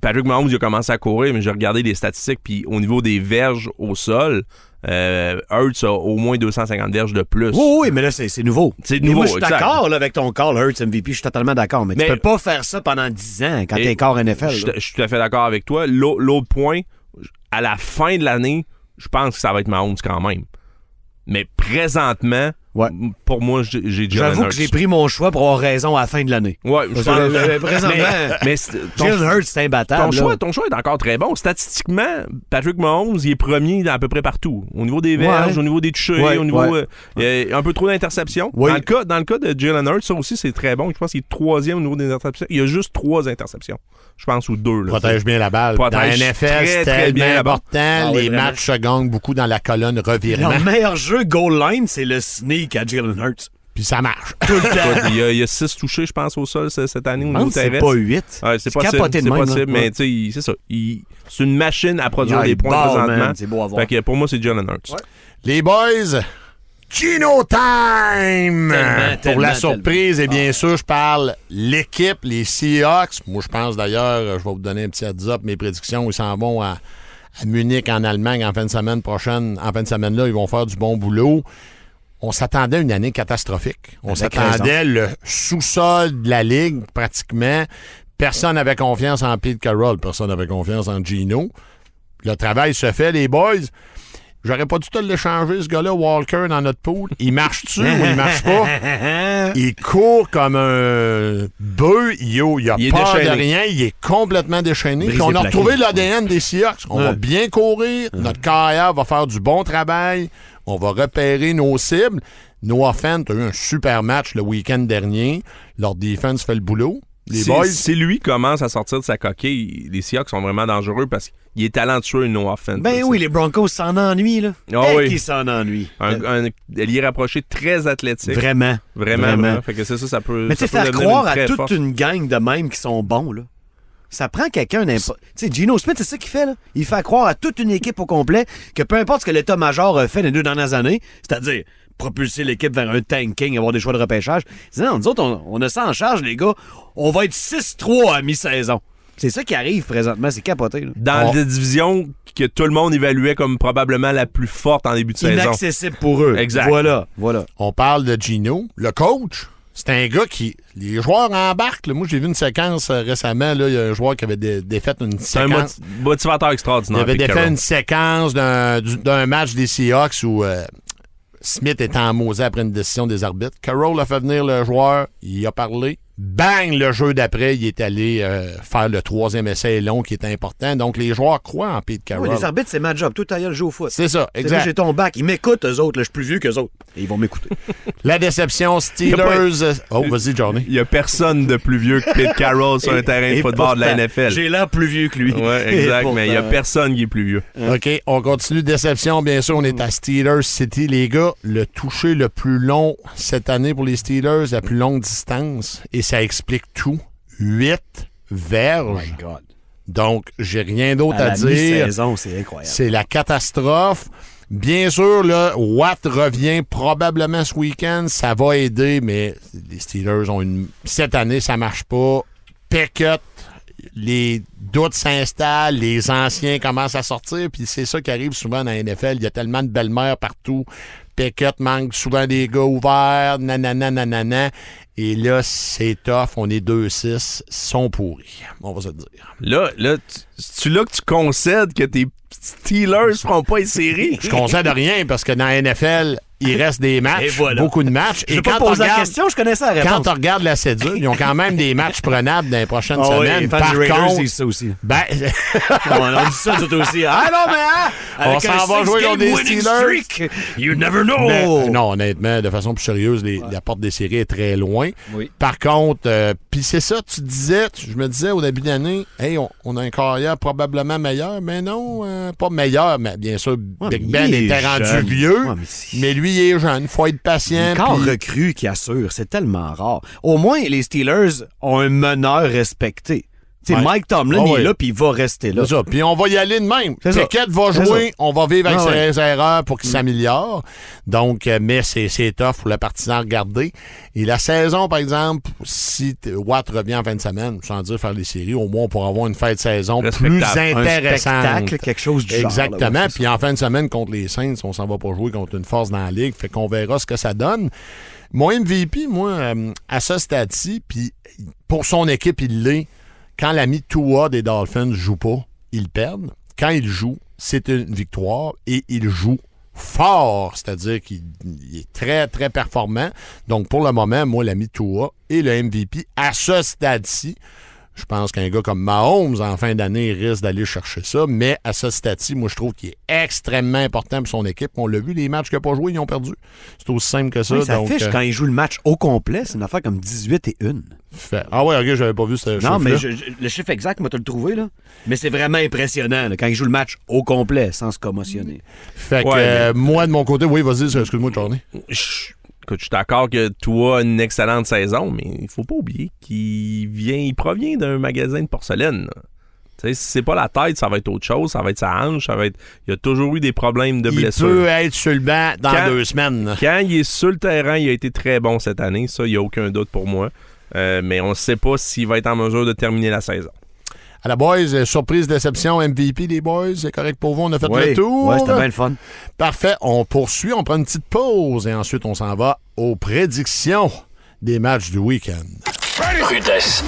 [0.00, 3.02] Patrick Mahomes, il a commencé à courir, mais j'ai regardé les statistiques, puis au niveau
[3.02, 4.44] des verges au sol,
[4.88, 7.50] euh, Hurts a au moins 250 verges de plus.
[7.52, 8.74] Oui, oui, mais là, c'est nouveau.
[8.82, 11.10] C'est nouveau, Moi, je suis d'accord avec ton call, Hurts MVP.
[11.12, 11.84] Je suis totalement d'accord.
[11.84, 14.50] Mais, Mais- tu peux pas faire ça pendant 10 ans quand t'es corps NFL.
[14.50, 15.86] Je suis tout à fait d'accord avec toi.
[15.86, 16.80] L'au- L'autre point,
[17.50, 18.64] à la fin de l'année,
[18.98, 20.44] je pense que ça va être Mahomes quand même.
[21.26, 22.88] Mais présentement, Ouais.
[23.26, 26.24] pour moi, j'ai J'avoue que j'ai pris mon choix pour avoir raison à la fin
[26.24, 26.58] de l'année.
[26.64, 28.04] Ouais, je pense- que, présentement,
[28.44, 28.54] mais,
[28.96, 30.04] Jalen Hurts, c'est imbattable.
[30.04, 31.34] Ton choix, ton choix est encore très bon.
[31.34, 34.64] Statistiquement, Patrick Mahomes, il est premier à peu près partout.
[34.74, 35.58] Au niveau des verges, Ouais.
[35.58, 36.62] au niveau des touchés, Ouais, au niveau.
[36.64, 36.86] ouais.
[37.18, 38.50] euh, il y a un peu trop d'interceptions.
[38.54, 40.90] Dans, le cas, dans le cas de Jalen Hurts, ça aussi, c'est très bon.
[40.92, 42.46] Je pense qu'il est troisième au niveau des interceptions.
[42.48, 43.78] Il y a juste trois interceptions.
[44.16, 44.82] Je pense, ou deux.
[44.82, 44.88] là.
[44.88, 45.74] Protège bien la balle.
[45.74, 47.52] Protège dans la NFL, très, c'est très bien tellement la balle.
[47.54, 47.78] important.
[48.04, 48.42] Ah oui, les vraiment.
[48.44, 50.50] matchs se gagnent beaucoup dans la colonne revirement.
[50.50, 53.48] Leur meilleur jeu goal line, c'est le sneak à Jalen Hurts.
[53.74, 54.34] Puis ça marche.
[54.46, 54.90] Tout le temps.
[54.90, 57.06] Écoute, il y, a, il y a six touchés, je pense, au sol ce- cette
[57.06, 58.40] année au niveau c'est pas 8.
[58.42, 60.52] Ouais, c'est possible, c'est possible, mais tu sais, c'est ça.
[61.28, 63.32] C'est une machine à produire Ah, des points présentement.
[63.34, 63.80] C'est beau à voir.
[63.80, 64.94] Fait que pour moi, c'est Jalen Hurts.
[65.44, 66.20] Les boys,
[66.90, 68.70] Gino Time!
[68.70, 73.26] Tellement, Pour la surprise, et bien sûr, je parle l'équipe, les Seahawks.
[73.26, 76.36] Moi, je pense d'ailleurs, je vais vous donner un petit heads-up, mes prédictions, ils s'en
[76.36, 76.76] vont à,
[77.40, 79.58] à Munich, en Allemagne, en fin de semaine prochaine.
[79.62, 81.42] En fin de semaine-là, ils vont faire du bon boulot.
[82.22, 83.98] On s'attendait à une année catastrophique.
[84.04, 87.64] On s'attendait le sous-sol de la Ligue, pratiquement.
[88.16, 89.98] Personne n'avait confiance en Pete Carroll.
[89.98, 91.50] Personne n'avait confiance en Gino.
[92.24, 93.56] Le travail se fait, les boys.
[94.44, 97.10] J'aurais pas dû te l'échanger, ce gars-là, Walker, dans notre pool.
[97.20, 99.52] Il marche-tu ou il marche pas?
[99.54, 102.16] Il court comme un bœuf.
[102.20, 103.62] Yo, il a Il peur de rien.
[103.68, 105.06] Il est complètement déchaîné.
[105.06, 106.84] Puis on a retrouvé l'ADN des Seahawks.
[106.90, 108.10] On va bien courir.
[108.14, 110.30] Notre carrière va faire du bon travail.
[110.66, 112.20] On va repérer nos cibles.
[112.62, 115.42] Noah Fent a eu un super match le week-end dernier.
[115.78, 117.00] Leur defense fait le boulot.
[117.28, 120.66] Les Si, boys, si lui commence à sortir de sa coquille, les Seahawks sont vraiment
[120.66, 122.78] dangereux parce qu'il est talentueux, Noah Fent.
[122.78, 124.54] Ben oui, les Broncos s'en ennuient, là.
[124.74, 125.08] Ah Eh, oui.
[125.08, 125.88] qui s'en ennuient.
[126.00, 128.34] Un, un allié rapproché très athlétique.
[128.34, 128.76] Vraiment.
[128.96, 129.42] Vraiment, Vraiment.
[129.42, 129.62] vraiment.
[129.62, 130.46] Fait que c'est ça, ça peut.
[130.48, 131.70] Mais tu sais, faire croire à toute force.
[131.70, 133.42] une gang de même qui sont bons, là.
[134.12, 135.18] Ça prend quelqu'un n'importe.
[135.36, 136.54] Tu sais, Gino Smith, c'est ça qu'il fait, là.
[136.74, 138.44] Il fait croire à toute une équipe au complet
[138.74, 141.64] que peu importe ce que l'état-major a fait les deux dernières années, c'est-à-dire
[141.98, 144.42] propulser l'équipe vers un tanking, avoir des choix de repêchage.
[144.76, 146.52] Il dit, non, nous autres, on, on a ça en charge, les gars.
[146.94, 148.80] On va être 6-3 à mi-saison.
[149.16, 150.80] C'est ça qui arrive présentement, c'est capoté.
[150.80, 150.90] là.
[150.96, 155.12] Dans la division que tout le monde évaluait comme probablement la plus forte en début
[155.12, 155.32] de saison.
[155.42, 156.36] Inaccessible pour eux.
[156.38, 156.68] Exact.
[156.68, 157.44] Voilà, voilà.
[157.58, 158.66] on parle de Gino.
[158.74, 160.56] Le coach, c'est un gars qui.
[160.76, 161.86] Les joueurs embarquent.
[161.86, 161.94] là.
[161.94, 163.54] Moi, j'ai vu une séquence euh, récemment.
[163.54, 165.78] Là, il y a un joueur qui avait dé- défait une C'est un séquence.
[165.80, 167.02] moti- motivateur Il extraordinaire.
[167.02, 167.48] avait Pete défait Carroll.
[167.50, 170.64] une séquence d'un du- d'un match des Seahawks où euh,
[171.40, 173.56] Smith était en mausé après une décision des arbitres.
[173.60, 175.98] Carroll a fait venir le joueur, il a parlé.
[176.24, 180.24] Bang, le jeu d'après, il est allé euh, faire le troisième essai long qui est
[180.24, 180.76] important.
[180.76, 182.28] Donc, les joueurs croient en Pete Carroll.
[182.28, 183.12] Oui, les arbitres, c'est ma job.
[183.12, 183.90] Tout à l'heure, je joue au foot.
[183.90, 184.74] C'est ça, C'est moi, j'ai exact.
[184.74, 185.14] ton bac.
[185.16, 185.98] Ils m'écoutent, eux autres.
[185.98, 186.02] là.
[186.02, 186.70] Je suis plus vieux qu'eux autres.
[186.96, 187.48] Et ils vont m'écouter.
[188.04, 189.80] La déception, pas- Steelers.
[189.90, 190.64] Oh, vas-y, Johnny.
[190.68, 193.74] Il y a personne de plus vieux que Pete Carroll sur un terrain de football
[193.76, 194.30] de la NFL.
[194.30, 195.32] J'ai l'air plus vieux que lui.
[195.32, 197.42] Et exact, mais il y a personne qui est plus vieux.
[197.68, 198.62] OK, on continue.
[198.62, 199.56] Déception, bien sûr.
[199.56, 200.86] On est à Steelers City.
[200.86, 205.02] Les gars, le toucher le plus long cette année pour les Steelers, la plus longue
[205.02, 205.82] distance.
[205.92, 207.00] Et ça explique tout.
[207.40, 209.02] 8 Oh verges.
[209.02, 209.40] my God.
[209.88, 211.88] Donc, j'ai rien d'autre À dire.
[212.18, 212.70] c'est incroyable.
[212.70, 214.10] C'est la catastrophe.
[214.50, 218.04] Bien sûr, là, Watt revient probablement ce week-end.
[218.08, 219.34] Ça va aider, mais
[219.70, 220.68] les Steelers ont une.
[220.84, 222.20] Cette année, ça marche pas.
[222.68, 223.22] Pickett,
[223.96, 228.70] les doutes s'installent, les anciens commencent à sortir, puis c'est ça qui arrive souvent dans
[228.70, 229.14] la NFL.
[229.16, 230.66] Il y a tellement de belles-mères partout.
[231.16, 234.50] Pickett manque souvent des gars ouverts, nanana, nanana.
[234.96, 236.30] Et là, c'est tough.
[236.36, 237.42] On est 2-6.
[237.48, 238.42] Ils sont pourris.
[238.62, 239.34] On va se le dire.
[239.40, 244.18] Là, là, tu- c'est-tu là que tu concèdes que tes Steelers feront pas les séries?
[244.22, 247.62] Je concède rien parce que dans la NFL, il reste des matchs, Et voilà.
[247.62, 248.24] beaucoup de matchs.
[248.28, 250.02] Je vais pas poser la question, je connais ça quand réponse.
[250.02, 253.06] tu regardes la cédule, ils ont quand même des matchs prenables dans les prochaines Ah
[253.16, 253.48] semaines.
[253.48, 254.70] Par contre, disent ça aussi.
[254.82, 255.02] ben,
[255.90, 257.04] on a dit ça tout aussi.
[257.06, 259.60] Ah non, mais hein, On s'en va jouer contre des Steelers.
[259.60, 261.28] streak, You never know.
[261.28, 264.90] mais- non, honnêtement, de façon plus sérieuse, les- la porte des séries est très loin.
[265.14, 265.30] Oui.
[265.38, 269.06] Par contre, euh, puis c'est ça, tu disais, tu- je me disais au début d'année,
[269.18, 273.38] hey, on, on a un carrière probablement meilleur, mais non, euh, pas meilleur, mais bien
[273.38, 277.20] sûr, Ouais, Big Ben était rendu vieux, Ouais, mais c'est- mais lui, jeune, faut être
[277.22, 277.74] patient.
[277.76, 280.00] Quand puis- recrue qui assure, c'est tellement rare.
[280.22, 283.26] Au moins, les Steelers ont un meneur respecté.
[283.70, 284.60] Mike Tomlin, Ah il ouais.
[284.60, 285.62] est là, puis il va rester là.
[285.64, 285.82] C'est ça.
[285.84, 286.96] Puis on va y aller de même.
[286.96, 289.12] Pickett va jouer, on va vivre avec Ah ouais.
[289.12, 290.62] ses erreurs pour qu'il s'améliore.
[291.06, 293.72] Donc, euh, mais c'est, c'est tough pour le partisan à regarder.
[294.14, 298.12] Et la saison, par exemple, si Watt revient en fin de semaine, sans dire faire
[298.12, 300.78] les séries, au moins on pourra avoir une fin de saison plus Respectable.
[300.78, 301.44] Un intéressante.
[301.44, 302.44] spectacle, quelque chose du genre.
[302.50, 303.00] Exactement.
[303.00, 305.30] ouais, c'est Puis en fin de semaine, contre les Saints, on s'en va pas jouer
[305.30, 306.34] contre une force dans la ligue.
[306.36, 307.70] Fait qu'on verra ce que ça donne.
[308.32, 311.12] Mon MVP, moi, euh, à ce stade-ci, puis
[311.68, 312.86] pour son équipe, il l'est.
[313.38, 316.32] Quand l'ami Tua des Dolphins joue pas, ils perdent.
[316.58, 319.38] Quand il joue, c'est une victoire et il joue
[319.74, 323.10] fort, c'est-à-dire qu'il il est très, très performant.
[323.48, 327.36] Donc, pour le moment, moi, l'ami Tua est le MVP à ce stade-ci.
[327.94, 331.26] Je pense qu'un gars comme Mahomes, en fin d'année, risque d'aller chercher ça.
[331.28, 334.70] Mais à ce stade-ci, moi, je trouve qu'il est extrêmement important pour son équipe.
[334.76, 336.30] On l'a vu, les matchs qu'il n'a pas joués, ils ont perdu.
[336.78, 337.54] C'est aussi simple que ça.
[337.56, 339.82] Oui, ça donc, affiche euh, quand il joue le match au complet, c'est une affaire
[339.82, 340.80] comme 18 et 1.
[341.14, 342.78] fait- Ah ouais, ok, j'avais pas vu ce Non, chiffre-là.
[342.78, 344.68] mais je- je- le chiffre exact, moi, te le trouvé, là.
[345.06, 348.62] Mais c'est vraiment impressionnant, là, quand il joue le match au complet, sans se commotionner.
[348.94, 351.58] Fait que Ouais, euh, moi, de mon côté, oui, vas-y, excuse-moi, Johnny.
[351.90, 356.10] Je- Écoute, je suis d'accord que toi une excellente saison, mais il faut pas oublier
[356.20, 359.02] qu'il vient, il provient d'un magasin de porcelaine.
[359.14, 359.22] là.
[359.80, 361.78] Tu sais, si c'est pas la tête, ça va être autre chose, ça va être
[361.78, 362.56] sa hanche, ça va être.
[362.86, 364.46] Il a toujours eu des problèmes de Il blessures.
[364.46, 366.54] peut être sur le banc dans Quand- deux semaines.
[366.60, 369.30] Quand il est sur le terrain, il a été très bon cette année, ça, il
[369.30, 370.30] n'y a aucun doute pour moi.
[370.76, 373.50] Euh, mais on ne sait pas s'il va être en mesure de terminer la saison.
[374.24, 377.58] À la boys, euh, surprise, déception, MVP, les boys, c'est correct pour vous, on a
[377.58, 378.26] fait le tour.
[378.26, 378.92] Ouais, c'était bien le fun.
[379.36, 383.90] Parfait, on poursuit, on prend une petite pause et ensuite on s'en va aux prédictions
[384.40, 385.42] des matchs du week-end.
[386.22, 386.84] Rudesse.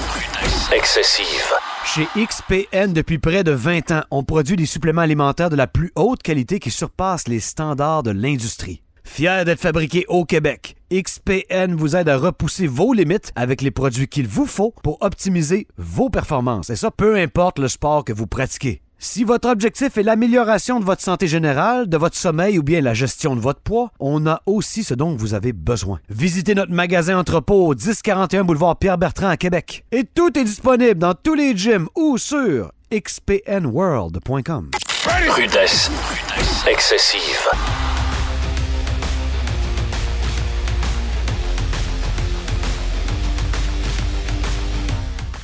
[0.73, 1.53] Excessive.
[1.85, 5.91] Chez XPN, depuis près de 20 ans, on produit des suppléments alimentaires de la plus
[5.97, 8.84] haute qualité qui surpassent les standards de l'industrie.
[9.05, 14.09] Fier d'être fabriqué au Québec, XPN vous aide à repousser vos limites avec les produits
[14.09, 16.71] qu'il vous faut pour optimiser vos performances.
[16.71, 18.81] Et ça, peu importe le sport que vous pratiquez.
[18.99, 22.95] Si votre objectif est l'amélioration de votre santé générale, de votre sommeil ou bien la
[22.95, 26.01] gestion de votre poids, on a aussi ce dont vous avez besoin.
[26.09, 29.85] Visitez notre magasin entrepôt au 1041 boulevard Pierre-Bertrand à Québec.
[29.93, 34.71] Et tout est disponible dans tous les gyms ou sur xpnworld.com.
[35.37, 35.91] Rudesse.
[36.67, 37.51] Excessive.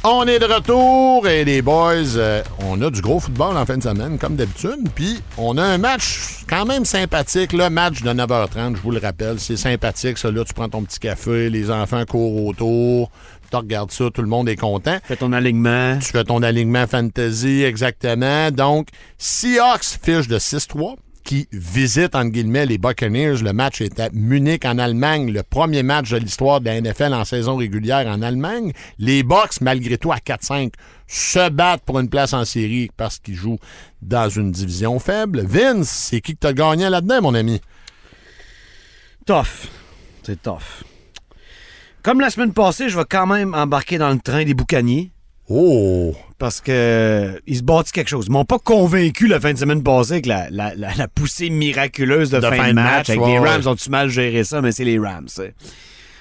[0.03, 3.77] On est de retour et les boys, euh, on a du gros football en fin
[3.77, 4.89] de semaine, comme d'habitude.
[4.95, 8.99] Puis on a un match quand même sympathique, le match de 9h30, je vous le
[8.99, 9.39] rappelle.
[9.39, 10.31] C'est sympathique, ça.
[10.31, 13.11] Là, tu prends ton petit café, les enfants courent autour,
[13.51, 14.97] tu regardes ça, tout le monde est content.
[15.05, 15.99] Fais ton alignement.
[15.99, 18.51] Tu fais ton alignement fantasy, exactement.
[18.51, 20.97] Donc, Seahawks fiche de 6-3
[21.31, 23.37] qui visite, guillemets, les Buccaneers.
[23.41, 25.31] Le match est à Munich, en Allemagne.
[25.31, 28.73] Le premier match de l'histoire de la NFL en saison régulière en Allemagne.
[28.99, 30.73] Les Bucks, malgré tout, à 4-5,
[31.07, 33.61] se battent pour une place en série parce qu'ils jouent
[34.03, 35.43] dans une division faible.
[35.47, 37.61] Vince, c'est qui que t'as gagné là-dedans, mon ami?
[39.25, 39.69] Tough.
[40.25, 40.83] C'est tough.
[42.03, 45.13] Comme la semaine passée, je vais quand même embarquer dans le train des boucaniers.
[45.51, 46.15] Oh!
[46.39, 48.27] Parce que ils se bâtissent quelque chose.
[48.29, 51.51] Ils m'ont pas convaincu la fin de semaine passée avec la, la- la- la poussée
[51.51, 53.11] miraculeuse de, De fin, de match.
[53.11, 55.29] avec ouais, les Rams ont-tu mal géré ça, mais c'est les Rams.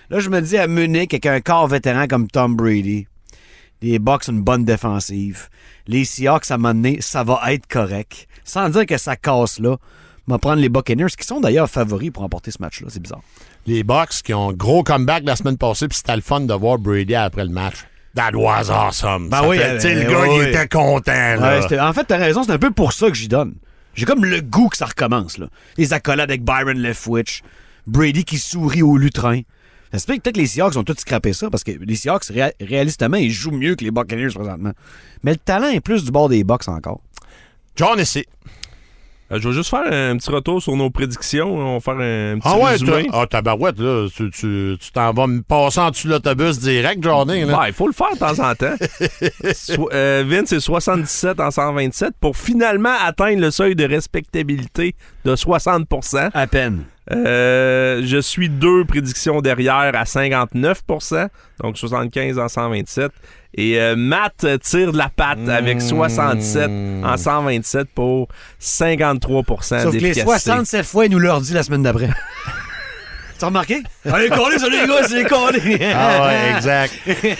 [0.09, 3.07] Là, je me dis à Munich, avec un corps vétéran comme Tom Brady,
[3.81, 5.47] les Bucks ont une bonne défensive.
[5.87, 8.27] Les Seahawks, à un moment donné, ça va être correct.
[8.43, 9.77] Sans dire que ça casse là.
[10.27, 12.87] On va prendre les Buccaneers, qui sont d'ailleurs favoris pour remporter ce match-là.
[12.91, 13.21] C'est bizarre.
[13.67, 16.53] Les Bucks qui ont un gros comeback la semaine passée, puis c'était le fun de
[16.53, 17.75] voir Brady après le match.
[18.15, 19.30] That was awesome.
[19.30, 21.60] Ben Ça oui, fait- euh, le gars, oui, il était content, là.
[21.60, 23.56] Ouais, en fait, t'as raison, c'est un peu pour ça que j'y donne.
[23.93, 25.38] J'ai comme le goût que ça recommence.
[25.38, 25.48] Là.
[25.78, 27.43] Les accolades avec Byron Leftwich,
[27.88, 29.41] Brady qui sourit au lutrin.
[29.91, 32.26] Ça se peut que peut-être les Seahawks ont tous scrappé ça parce que les Seahawks,
[32.26, 34.72] ré- réalistement, ils jouent mieux que les Buccaneers présentement.
[35.24, 37.02] Mais le talent est plus du bord des Bucks encore.
[37.76, 38.26] John ici.
[39.31, 41.53] Euh, je vais juste faire un petit retour sur nos prédictions.
[41.55, 43.07] On va faire un petit Ah ouais, résumé.
[43.13, 47.03] ah, tabarouette, là, tu tu- tu t'en vas me passer en dessous de l'autobus direct,
[47.03, 47.59] Johnny, là.
[47.59, 48.75] Ouais, il faut le faire de temps en temps.
[49.53, 55.36] So- euh, Vince, c'est 77 en 127 pour finalement atteindre le seuil de respectabilité de
[55.36, 56.84] 60% À peine.
[57.12, 61.27] Euh, je suis deux prédictions derrière à 59%
[61.62, 63.12] donc 75 en 127.
[63.55, 66.69] Et euh, Matt tire de la patte avec 67
[67.03, 68.27] en 127 pour
[68.62, 70.21] 53% Sauf que les d'efficacité.
[70.25, 72.10] 67 fois, ils nous l'ont dit la semaine d'après.
[73.39, 73.82] T'as remarqué?
[74.05, 75.79] Allez, collez, ça, les gars, c'est collé.
[75.95, 76.93] Ah ouais, exact.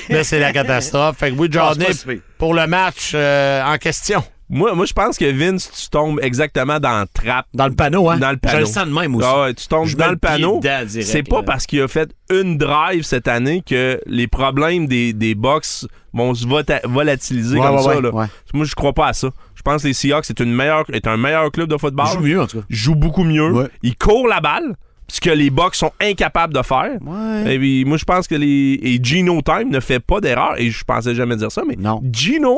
[0.10, 1.18] Là, c'est la catastrophe.
[1.18, 2.22] Fait que oui, c'est pire.
[2.38, 4.24] pour le match euh, en question.
[4.50, 7.46] Moi, moi je pense que Vince, tu tombes exactement dans le trap.
[7.54, 8.18] Dans le panneau, hein?
[8.18, 8.60] Dans le Je panneau.
[8.62, 9.28] le sens de même aussi.
[9.30, 10.60] Ah ouais, tu tombes Je dans le panneau.
[10.90, 11.44] C'est pas là.
[11.44, 16.34] parce qu'il a fait une drive cette année que les problèmes des, des Bucks vont
[16.34, 16.46] se
[16.88, 18.02] volatiliser Ouais, comme ouais, ça.
[18.02, 18.12] là.
[18.54, 19.30] Moi, je crois pas à ça.
[19.56, 22.06] Je pense que les Seahawks est, une meilleure, est un meilleur club de football.
[22.10, 22.66] Ils jouent mieux, en tout cas.
[22.70, 23.70] Joue beaucoup mieux.
[23.84, 24.76] Ils courent la balle,
[25.10, 26.98] ce que les Bucks sont incapables de faire.
[27.02, 27.56] Ouais.
[27.56, 30.56] Et puis, moi, je pense que les et Gino Time ne fait pas d'erreur.
[30.58, 32.02] Et je pensais jamais dire ça, mais Non.
[32.12, 32.58] Gino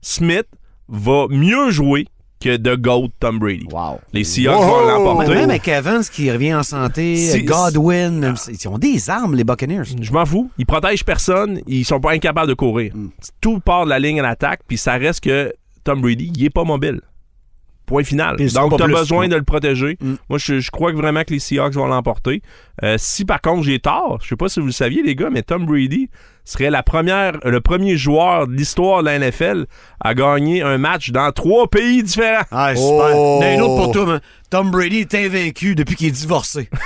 [0.00, 0.46] Smith
[0.92, 2.06] va mieux jouer
[2.40, 3.66] que de GOAT Tom Brady.
[3.72, 4.00] Wow.
[4.12, 4.66] Les Seahawks Wow.
[4.66, 5.34] vont l'emporter.
[5.34, 9.84] même avec Evans qui revient en santé, Si- Godwin, ils ont des armes, les Buccaneers.
[10.00, 10.50] Je m'en fous.
[10.58, 11.60] Ils protègent personne.
[11.68, 12.92] Ils sont pas incapables de courir.
[12.96, 13.08] Mm.
[13.40, 15.52] Tout part de la ligne à l'attaque, puis ça reste que
[15.84, 17.00] Tom Brady, il est pas mobile.
[17.86, 18.36] Point final.
[18.36, 19.30] Donc, tu as plus, besoin non.
[19.30, 19.96] de le protéger.
[20.00, 20.14] Mm.
[20.28, 22.42] Moi, je, je crois que vraiment que les Seahawks vont l'emporter.
[22.82, 25.30] Euh, si par contre j'ai tort, je sais pas si vous le saviez, les gars,
[25.30, 26.08] mais Tom Brady
[26.44, 29.66] serait la première, le premier joueur de l'histoire de la NFL
[30.00, 32.44] à gagner un match dans trois pays différents.
[32.50, 33.12] Ah, super.
[33.14, 33.40] Oh.
[33.40, 34.20] Il y en a une autre pour toi, man.
[34.50, 36.68] Tom Brady est invaincu depuis qu'il est divorcé.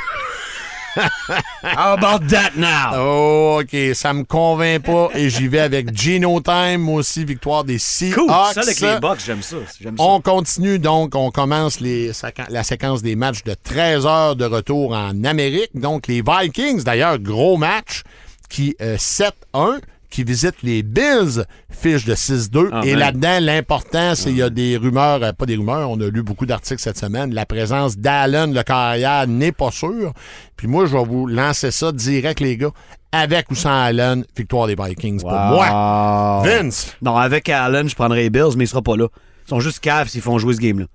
[1.62, 2.92] How about that now?
[2.94, 7.64] Oh, OK, ça me convainc pas et j'y vais avec Gino Time, moi aussi, victoire
[7.64, 8.14] des Seahawks.
[8.14, 8.30] Cool.
[8.54, 9.56] Ça, avec les Bucks, j'aime ça.
[9.98, 12.12] On continue donc, on commence les,
[12.48, 15.70] la séquence des matchs de 13 heures de retour en Amérique.
[15.74, 18.02] Donc les Vikings, d'ailleurs, gros match,
[18.48, 19.80] qui euh, 7-1,
[20.10, 22.68] qui visitent les Bills, fiche de 6-2.
[22.72, 23.00] Ah, Et man.
[23.00, 26.22] là-dedans, l'important, c'est qu'il y a des rumeurs, euh, pas des rumeurs, on a lu
[26.22, 30.12] beaucoup d'articles cette semaine, la présence d'Allen, le carrière, n'est pas sûr.
[30.56, 32.70] Puis moi, je vais vous lancer ça direct, les gars,
[33.12, 35.66] avec ou sans Allen, victoire des Vikings pour moi.
[36.44, 36.94] Vince!
[37.02, 39.06] Non, avec Allen, je prendrais les Bills, mais il sera pas là.
[39.46, 40.86] Ils sont juste caves s'ils font jouer ce game-là.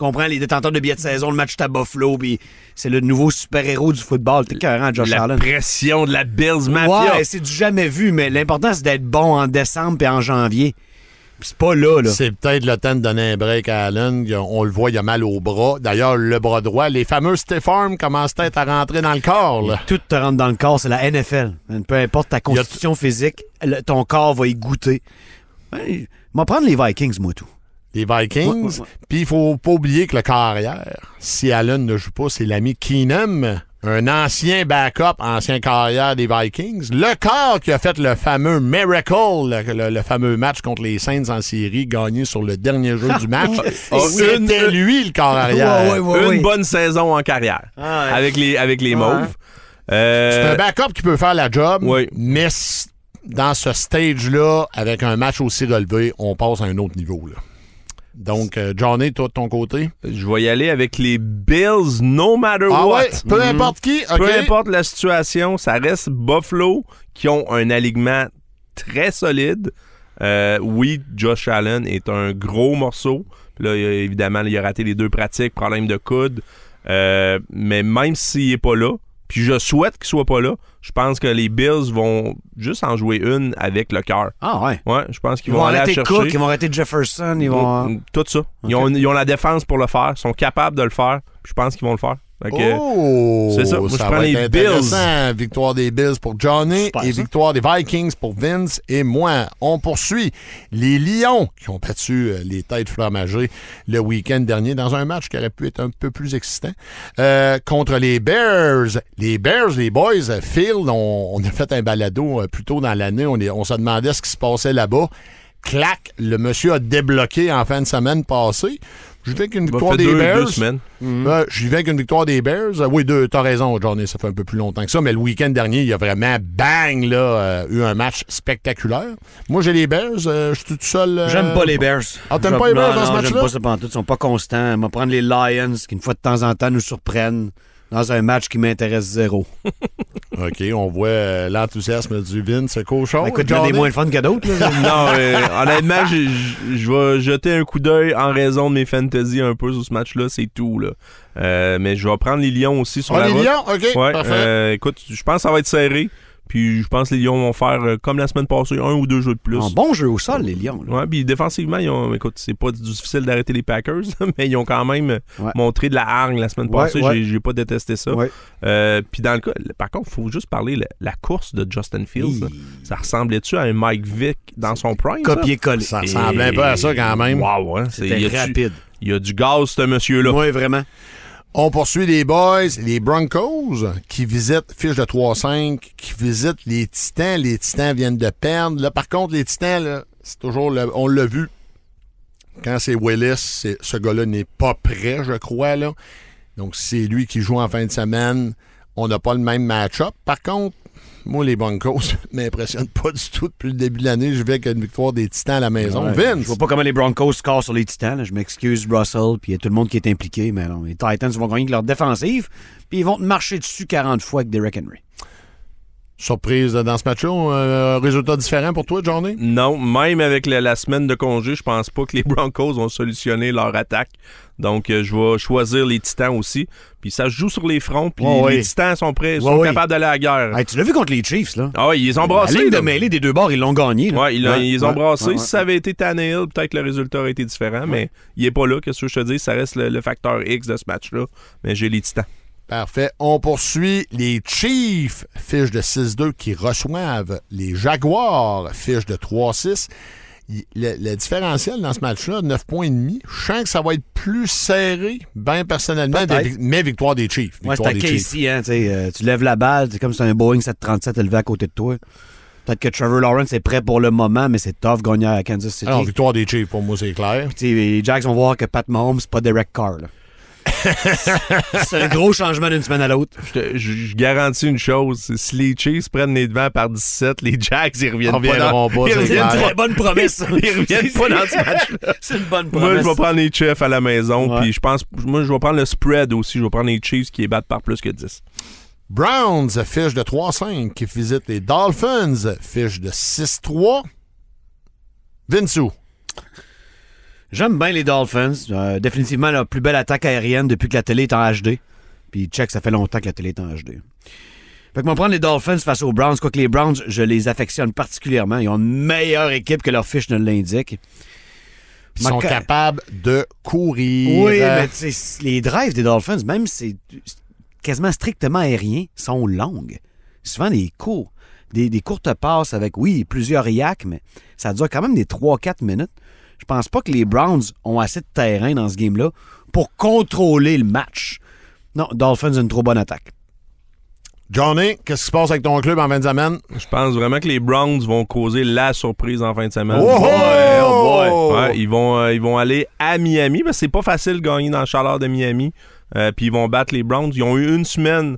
[0.00, 2.40] Comprends les détenteurs de billets de saison, le match à Buffalo, puis
[2.74, 4.46] c'est le nouveau super-héros du football.
[4.46, 5.38] T'es carrément Josh la Allen.
[5.38, 7.16] pression de la Bills Mafia.
[7.16, 10.74] Ouais, c'est du jamais vu, mais l'important, c'est d'être bon en décembre et en janvier.
[11.42, 12.10] C'est pas là, là.
[12.10, 14.26] C'est peut-être le temps de donner un break à Allen.
[14.34, 15.78] On le voit, il a mal au bras.
[15.80, 19.60] D'ailleurs, le bras droit, les fameux stiff arms commencent peut-être à rentrer dans le corps.
[19.62, 19.80] là.
[19.86, 21.52] Tout te rentre dans le corps, c'est la NFL.
[21.86, 25.02] Peu importe ta constitution physique, le- ton corps va y goûter.
[25.74, 27.46] Je vais prendre les Vikings, moi, tout.
[27.94, 28.80] Les Vikings.
[29.08, 30.84] Puis il faut pas oublier que le carrière,
[31.18, 36.90] si Allen ne joue pas, c'est l'ami Keenum, un ancien backup, ancien carrière des Vikings.
[36.92, 39.14] Le corps qui a fait le fameux Miracle,
[39.48, 43.08] le, le- le fameux match contre les Saints en série, gagné sur le dernier jeu
[43.18, 43.50] du match.
[43.90, 45.90] Oh, C'était une- lui le corps arrière.
[45.92, 46.36] Ouais, ouais, ouais.
[46.36, 47.62] Une bonne saison en carrière.
[47.76, 48.12] Ah ouais.
[48.18, 49.00] Avec les, avec les Ouais.
[49.00, 49.34] Mauves.
[49.90, 52.06] Euh, C'est un backup qui peut faire la job, Oui.
[52.12, 52.46] mais
[53.24, 57.26] dans ce stage-là, avec un match aussi relevé, on passe à un autre niveau.
[57.26, 57.34] là.
[58.14, 59.90] Donc, euh, Johnny, toi de ton côté?
[60.04, 62.98] je vais y aller avec les Bills, no matter Ah what.
[63.02, 64.02] ouais, peu importe qui?
[64.16, 68.26] Peu importe la situation, ça reste Buffalo qui ont un alignement
[68.74, 69.70] très solide.
[70.22, 73.24] Euh, oui, Josh Allen est un gros morceau.
[73.58, 76.40] Là, il a- évidemment, il a raté les deux pratiques, problème de coude.
[76.88, 78.92] Euh, mais même s'il est pas là,
[79.30, 82.96] puis je souhaite qu'il soit pas là, je pense que les Bills vont juste en
[82.96, 84.32] jouer une avec le cœur.
[84.40, 84.80] Ah ouais.
[84.86, 86.14] Ouais, je pense Ils qu'ils vont vont, aller arrêter chercher.
[86.14, 88.00] Cook, ils vont arrêter Jefferson, ils vont...
[88.12, 88.40] Tout ça.
[88.66, 91.20] Ils, ont, ils ont la défense pour le faire, sont capables de le faire.
[91.44, 92.16] puis Je pense qu'ils vont le faire.
[92.52, 93.52] Oh!
[93.54, 93.78] c'est ça.
[93.78, 94.66] Moi, je prends les Bills.
[94.66, 95.32] intéressant.
[95.34, 97.20] Victoire des Bills pour Johnny Super, et ça.
[97.22, 99.46] victoire des Vikings pour Vince et moi.
[99.60, 100.32] On poursuit
[100.72, 103.50] les Lions qui ont battu euh, les têtes flammagées
[103.86, 106.72] le week-end dernier dans un match qui aurait pu être un peu plus excitant
[107.18, 109.00] euh, contre les Bears.
[109.18, 112.94] Les Bears, les boys, euh, Phil, on, on a fait un balado plus tôt dans
[112.94, 113.26] l'année.
[113.26, 115.08] On, on se demandait ce qui se passait là-bas.
[115.62, 118.80] Clac, le monsieur a débloqué en fin de semaine passée.
[119.22, 120.44] Je vais qu'une Ça victoire des deux, Bears.
[120.44, 120.78] deux semaines.
[121.02, 122.80] Euh, J'y vais avec une victoire des Bears.
[122.80, 125.12] Euh, oui, deux, t'as raison, Johnny, ça fait un peu plus longtemps que ça, mais
[125.12, 129.14] le week-end dernier, il y a vraiment, bang, là, euh, eu un match spectaculaire.
[129.50, 130.26] Moi, j'ai les Bears.
[130.26, 131.18] euh, je suis tout seul.
[131.18, 132.00] euh, J'aime pas les Bears.
[132.30, 133.30] Ah, t'aimes pas les Bears non, dans ce non, match-là?
[133.32, 133.90] J'aime pas ça pantoute.
[133.90, 134.74] Ils sont pas constants.
[134.76, 137.50] On va prendre les Lions, qui une fois de temps en temps nous surprennent
[137.90, 139.46] dans un match qui m'intéresse zéro.
[140.38, 143.26] OK, on voit euh, l'enthousiasme du Vince cochon.
[143.26, 143.72] Écoute, il y en a Johnny.
[143.72, 144.48] des moins le fun que d'autres.
[144.82, 149.54] non, euh, honnêtement, je vais jeter un coup d'œil en raison de mes fantasy un
[149.54, 150.78] peu sur ce match-là, c'est tout.
[150.78, 150.90] Là.
[151.36, 153.44] Euh, mais je vais prendre les Lions aussi sur Ah, la les route.
[153.44, 153.74] Lions?
[153.74, 154.30] OK, Ouais, parfait.
[154.32, 156.08] euh, écoute, je pense que ça va être serré.
[156.50, 159.06] Puis je pense que les Lions vont faire, euh, comme la semaine passée, un ou
[159.06, 159.56] deux jeux de plus.
[159.56, 160.82] Un bon jeu au sol, les Lions.
[160.84, 160.96] là.
[160.96, 164.02] Ouais, puis défensivement, ils ont, écoute, c'est pas difficile d'arrêter les Packers,
[164.36, 165.52] mais ils ont quand même Ouais.
[165.54, 167.00] montré de la hargne la semaine Ouais, passée.
[167.02, 167.14] ouais.
[167.18, 168.12] J'ai, j'ai pas détesté ça.
[168.14, 168.32] Ouais.
[168.64, 171.64] Euh, puis dans le cas, par contre, il faut juste parler la, la course de
[171.70, 172.44] Justin Fields.
[172.82, 175.22] Ça ressemblait-tu à un Mike Vick dans son prime?
[175.22, 175.84] Copier-coller.
[175.84, 177.40] Ça ressemblait un peu à ça quand même.
[177.40, 177.84] Wow, hein?
[177.90, 178.72] C'était rapide.
[179.00, 180.32] Il y a du gaz, ce monsieur-là?
[180.32, 180.82] Oui, vraiment.
[181.52, 187.40] On poursuit les boys, les Broncos, qui visitent fiche de 3-5, qui visitent les Titans.
[187.40, 188.80] Les Titans viennent de perdre.
[188.80, 191.48] Là, par contre, les Titans, c'est toujours, le- on l'a vu,
[192.62, 195.74] quand c'est Willis, ce gars-là n'est pas prêt, je crois.
[195.74, 195.92] Là.
[196.56, 198.54] Donc, c'est lui qui joue en fin de semaine.
[198.94, 200.14] On n'a pas le même match-up.
[200.24, 200.76] Par contre,
[201.26, 204.34] moi, les Broncos m'impressionnent pas du tout depuis le début de l'année.
[204.34, 206.04] Je vais avec une victoire des Titans à la maison.
[206.04, 206.12] Ouais.
[206.12, 206.42] Vince!
[206.42, 208.18] Je vois pas comment les Broncos scorent sur les Titans.
[208.18, 208.24] là.
[208.24, 210.52] Je m'excuse, Russell, puis il y a tout le monde qui est impliqué.
[210.52, 212.48] Mais non, les Titans vont gagner avec leur défensive,
[212.88, 214.98] puis ils vont te marcher dessus 40 fois avec Derrick Henry.
[216.20, 217.30] Surprise dans ce match-là.
[217.30, 219.36] Un résultat différent pour toi, Johnny?
[219.38, 222.90] Non, même avec la, la semaine de congé, je pense pas que les Broncos ont
[222.90, 224.10] solutionné leur attaque.
[224.58, 226.68] Donc, euh, je vais choisir les Titans aussi.
[227.00, 228.60] Puis ça se joue sur les fronts, puis les.
[228.60, 230.58] Titans sont prêts, Ouais, sont capables d'aller à la guerre.
[230.58, 231.70] Hey, tu l'as vu contre les Chiefs, là?
[231.74, 232.58] Ah oui, ils les ont La brassés.
[232.58, 234.10] ligne de mêlée des deux bords, ils l'ont gagné.
[234.10, 234.20] là.
[234.24, 235.24] Ouais, ils, Ouais, ils ont ouais, brassés.
[235.30, 238.44] ouais, Si ça avait été Tannehill, peut-être que le résultat aurait été différent, mais il
[238.44, 238.78] est pas là.
[238.82, 239.38] Qu'est-ce que je te dis?
[239.38, 241.24] Ça reste le, le facteur X de ce match-là.
[241.64, 242.26] Mais j'ai les Titans.
[242.70, 243.10] Parfait.
[243.18, 249.88] On poursuit les Chiefs, fiche de 6-2, qui reçoivent les Jaguars, fiche de 3-6.
[250.48, 253.20] Il- Le, le différentiel dans ce match-là, 9 points et demi.
[253.28, 257.58] Je sens que ça va être plus serré, bien personnellement, des- mais victoire des Chiefs.
[257.64, 257.98] Ouais, Victoire c'est.
[257.98, 261.42] Casey, hein, euh, tu lèves la balle, c'est comme si un Boeing 737 élevé à
[261.42, 261.96] côté de toi.
[262.66, 265.72] Peut-être que Trevor Lawrence est prêt pour le moment, mais c'est tough gagner à Kansas
[265.74, 265.86] City.
[265.88, 267.48] Alors, victoire des Chiefs, pour moi, c'est clair.
[267.56, 269.98] Puis, les Jacks vont voir que Pat Mahomes, c'est pas Derek Carr.
[269.98, 270.08] là.
[271.86, 273.36] c'est un gros changement d'une semaine à l'autre.
[273.46, 275.20] Je, te- je- je garantis une chose.
[275.26, 278.88] c'est Si les Chiefs prennent les devants par 17, les Jacks, ils reviennent pas dans,
[278.88, 280.34] pas, ils reviennent pas- bonne promesse.
[280.36, 280.46] ça.
[280.62, 283.04] ils reviennent pas dans ce match c'est une bonne Moi, promesse.
[283.04, 284.52] je vais prendre les Chiefs à la maison.
[284.54, 284.60] Ouais.
[284.62, 286.58] Puis je pense, moi, je vais prendre le spread aussi.
[286.58, 288.40] Je vais prendre les Chiefs qui les battent par plus que 10.
[289.08, 294.02] Browns, fiche de 3-5, qui visite les Dolphins, fiche de 6-3.
[295.48, 295.90] Vinsou.
[297.52, 298.52] J'aime bien les Dolphins.
[298.70, 301.78] Euh, définitivement la plus belle attaque aérienne depuis que la télé est en HD.
[302.30, 304.00] Puis check, ça fait longtemps que la télé est en HD.
[304.94, 307.92] Fait que va prendre les Dolphins face aux Browns, quoique les Browns, je les affectionne
[307.92, 308.58] particulièrement.
[308.58, 310.98] Ils ont une meilleure équipe que leur fiche ne l'indique.
[312.18, 314.44] Ils sont capables de courir.
[314.44, 317.22] Oui, mais tu sais, les drives des Dolphins, même si c'est
[317.82, 319.98] quasiment strictement aérien, sont longues.
[320.42, 321.32] Souvent des courts,
[321.72, 324.20] des, des courtes passes avec, oui, plusieurs yaks, mais
[324.56, 326.10] ça dure quand même des 3-4 minutes.
[326.60, 329.30] Je pense pas que les Browns ont assez de terrain dans ce game-là
[329.72, 331.38] pour contrôler le match.
[331.96, 333.32] Non, Dolphins ont une trop bonne attaque.
[334.50, 336.58] Johnny, qu'est-ce qui se passe avec ton club en fin de semaine?
[336.76, 340.00] Je pense vraiment que les Browns vont causer la surprise en fin de semaine.
[340.02, 344.02] Oh, oh, Ouais, ils vont euh, ils vont aller à Miami parce que c'est pas
[344.02, 345.72] facile de gagner dans le chaleur de Miami.
[346.16, 347.30] Euh, puis ils vont battre les Browns.
[347.34, 348.36] Ils ont eu une semaine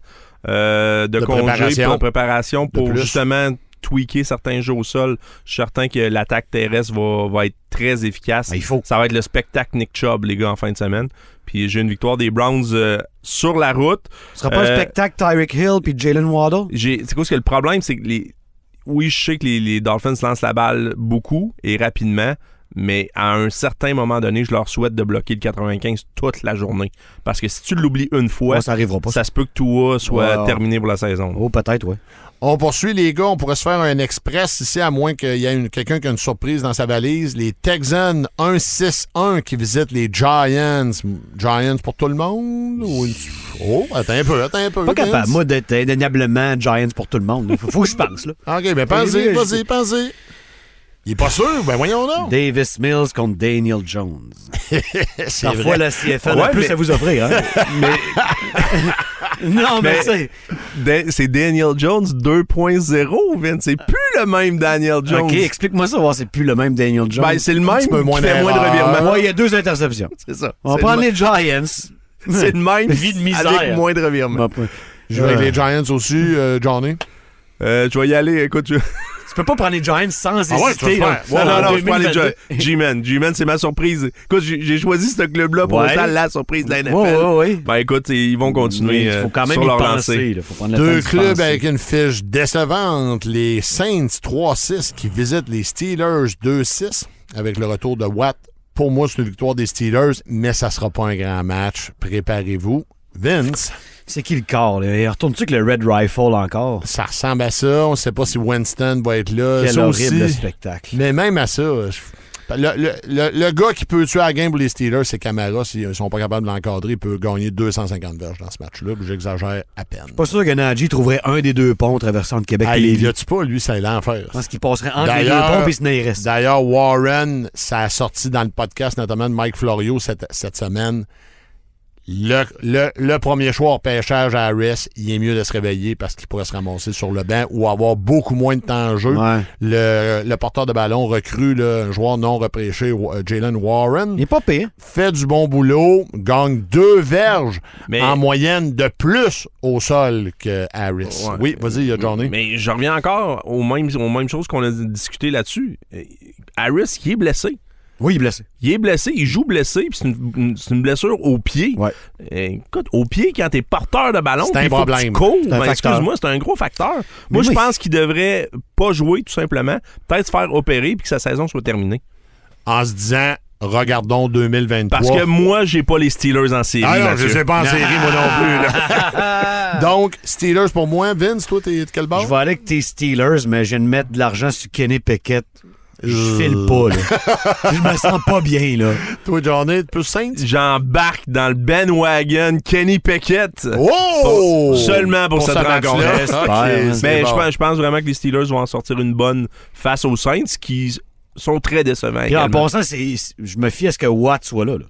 [0.48, 1.84] euh, de, De congé préparation.
[1.84, 3.00] pour de préparation pour plus.
[3.00, 3.48] justement
[3.82, 5.18] tweaker certains jeux au sol.
[5.44, 8.50] Je suis certain que l'attaque terrestre va, va être très efficace.
[8.54, 8.80] Il faut.
[8.84, 11.08] Ça va être le spectacle Nick Chubb, les gars, en fin de semaine.
[11.44, 14.04] Puis j'ai une victoire des Browns euh, sur la route.
[14.34, 16.66] Ce sera pas un Euh, spectacle Tyreek Hill puis Jalen Waddle?
[16.78, 18.34] c'est quoi ce que le problème c'est que les
[18.86, 22.34] oui je sais que les, les Dolphins lancent la balle beaucoup et rapidement
[22.74, 26.54] mais à un certain moment donné je leur souhaite de bloquer le 95 toute la
[26.54, 26.90] journée
[27.22, 29.10] parce que si tu l'oublies une fois Ouais, ça arrivera pas.
[29.10, 30.46] ça se peut que Tua soit Ouais.
[30.46, 31.96] terminé pour la saison Oh, peut-être, oui.
[32.44, 35.46] On poursuit les gars, on pourrait se faire un express ici, à moins qu'il y
[35.46, 37.36] ait quelqu'un qui a une surprise dans sa valise.
[37.36, 40.90] Les Texans 1-6-1 qui visitent les Giants.
[41.38, 42.82] Giants pour tout le monde?
[42.82, 43.06] ou-
[43.64, 44.84] Oh, attends un peu, attends un peu.
[44.86, 47.54] Pas capable, moi, d'être indéniablement Giants pour tout le monde.
[47.60, 48.32] Faut, faut que je pense, là.
[48.58, 50.12] OK, ben pensez, vas-y, pensez.
[51.04, 51.64] Il est pas sûr?
[51.66, 52.30] Ben voyons donc.
[52.30, 54.30] Davis Mills contre Daniel Jones.
[55.26, 55.78] C'est Parfois, vrai.
[55.78, 57.24] la CFL a Ouais, plus mais- à vous offrir.
[57.26, 57.40] Hein?
[59.42, 59.98] non, mais,
[60.84, 65.98] Mais- c'est Daniel Jones 2.0 Vince c'est plus le même Daniel Jones OK, explique-moi ça,
[65.98, 67.24] voir c'est plus le même Daniel Jones.
[67.24, 69.32] ben, c'est le même peu qui moins fait moins de revirements Ouais, il y a
[69.32, 70.08] deux interceptions.
[70.26, 71.64] c'est ça On prendre le les Giants.
[72.28, 73.60] c'est le même Vie de misère.
[73.60, 74.48] avec moins de revirements
[75.10, 76.96] Je joue avec les Giants aussi, euh, Johnny.
[77.62, 78.74] Euh, je vais y aller écoute je-
[79.32, 80.98] Tu peux pas prendre les Giants sans Ah ouais, hésiter.
[80.98, 82.34] Non, non, non, je prends les 2022.
[82.50, 83.02] G- G-Man.
[83.02, 84.10] G-Man, c'est ma surprise.
[84.24, 85.96] Écoute, j'ai j'ai choisi ce club-là pour Ouais.
[86.06, 86.94] la surprise de la NFL.
[86.94, 87.54] Ouais, ouais, ouais.
[87.56, 90.36] Ben écoute, ils vont continuer Il faut euh, quand même sur y leur penser.
[90.42, 91.42] faut prendre Deux clubs penser.
[91.42, 93.24] avec une fiche décevante.
[93.24, 97.04] Les Saints 3-6 qui visitent les Steelers 2-6
[97.34, 98.36] avec le retour de Watt.
[98.74, 101.90] Pour moi, c'est une victoire des Steelers, mais ça sera pas un grand match.
[102.00, 102.84] Préparez-vous.
[103.14, 103.72] Vince,
[104.06, 104.80] C'est qui le corps?
[104.80, 104.96] Là?
[104.96, 106.82] Il Retourne-tu avec le Red Rifle encore?
[106.86, 107.86] ça ressemble à ça.
[107.86, 109.62] On sait pas si Winston va être là.
[109.64, 110.32] Quel Ça horrible aussi.
[110.34, 110.96] spectacle.
[110.98, 111.98] Mais même à ça, je-
[112.54, 115.64] le, le- le- le gars qui peut tuer la game pour les Steelers, c'est Camara.
[115.64, 118.92] S'ils sont pas capables de l'encadrer, il peut gagner 250 verges dans ce match-là.
[119.06, 120.12] J'exagère à peine.
[120.14, 122.96] Pas sûr que Najee trouverait un des deux ponts traversant de Québec Ah, il Lévis.
[123.04, 124.24] vient-tu pas, lui, c'est l'enfer.
[124.26, 126.12] Je pense qu'il passerait entre les deux ponts et se n'irait.
[126.24, 131.06] D'ailleurs, Warren, ça a sorti dans le podcast, notamment de Mike Florio cette, cette semaine.
[132.08, 135.94] Le, le, le premier choix au pêchage à Harris, il est mieux de se réveiller
[135.94, 138.96] parce qu'il pourrait se ramasser sur le banc ou avoir beaucoup moins de temps en
[138.96, 139.16] jeu.
[139.16, 139.40] Ouais.
[139.60, 144.26] Le, le porteur de ballon recrue, un joueur non repêché, Wa- Jalen Warren, Il est
[144.26, 144.68] pas pire.
[144.78, 150.66] fait du bon boulot, gagne deux verges Mais- en moyenne de plus au sol que
[150.72, 151.24] Harris.
[151.28, 151.36] Ouais.
[151.38, 152.28] Oui, vas-y, il y a Johnny.
[152.28, 155.78] Mais je reviens encore aux mêmes, aux mêmes choses qu'on a discuté là-dessus.
[155.94, 156.02] Euh,
[156.56, 157.58] Harris, il est blessé.
[158.02, 158.44] Oui, il est blessé.
[158.60, 161.74] Il est blessé, il joue blessé, puis c'est une, une- c'est une blessure au pied.
[161.76, 161.92] Ouais.
[162.32, 164.90] Euh, écoute, au pied, quand t'es porteur de ballon, C'est un puis il faut que
[164.90, 165.12] problème.
[165.48, 166.96] ben, excuse-moi, c'est un gros facteur.
[167.30, 169.78] Moi, je pense qu'il devrait pas jouer, tout simplement.
[170.08, 172.00] Peut-être se faire opérer, puis que sa saison soit terminée.
[172.66, 174.98] En se disant, regardons 2023.
[174.98, 176.84] Parce que moi, j'ai pas les Steelers en série.
[176.86, 177.28] Ah non, Mathieu.
[177.28, 178.56] je sais pas en série, moi non plus.
[178.66, 179.78] là.
[179.80, 181.14] Donc, Steelers pour moi.
[181.14, 182.20] Vince, toi, t'es de quel bord?
[182.22, 185.00] Je vais aller avec tes Steelers, mais je viens de mettre de l'argent sur Kenny
[185.00, 185.46] Pickett.
[186.02, 187.72] Je file pas, là.
[187.72, 188.92] je me sens pas bien, là.
[189.24, 190.34] Toi, Johnny, plus Saints?
[190.44, 193.66] J'embarque dans le bandwagon Kenny Pickett.
[193.78, 193.90] Oh!
[194.22, 195.90] Pour- seulement pour cette match-là.
[195.90, 197.00] rencontre.
[197.02, 197.36] Mais je, bon.
[197.36, 200.56] pense, je pense vraiment que les Steelers vont en sortir une bonne face aux Saints
[200.60, 200.98] qui
[201.36, 202.24] sont très décevants.
[202.26, 204.78] Puis en passant, c'est- je me fie à ce que Watt soit là.
[204.78, 204.84] là.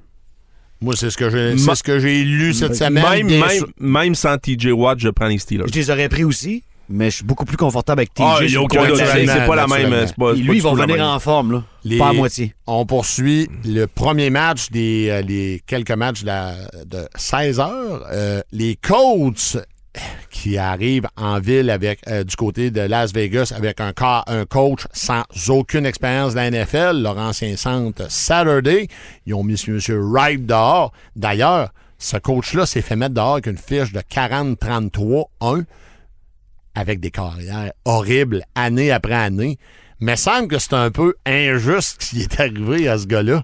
[0.80, 3.26] Moi, c'est ce que j'ai ce que j'ai lu cette semaine.
[3.26, 5.66] même, même sans TJ Watt, je prends les Steelers.
[5.72, 8.22] Je les aurais pris aussi, mais je suis beaucoup plus confortable avec TJ.
[8.24, 8.96] Ah, il a aucun doute.
[8.98, 10.06] C'est pas la même.
[10.18, 11.62] pas- lui, tout la venir en forme, là.
[11.84, 12.54] Les- Pas à moitié.
[12.66, 16.54] On poursuit le premier match des euh, les quelques matchs de, la-
[16.86, 18.06] de 16 heures.
[18.12, 19.56] Euh, les Colts
[20.30, 23.92] qui arrivent en ville avec euh, du côté de Las Vegas avec un,
[24.26, 28.86] un coach sans aucune expérience de la NFL, leur ancien centre Saturday.
[29.26, 29.78] Ils ont mis M.
[29.90, 30.92] Wright dehors.
[31.16, 35.64] D'ailleurs, ce coach-là s'est fait mettre dehors avec une fiche de 40-33-1
[36.74, 39.58] avec des carrières horribles année après année.
[40.00, 43.42] Mais semble que c'est un peu injuste ce qui est arrivé à ce gars-là.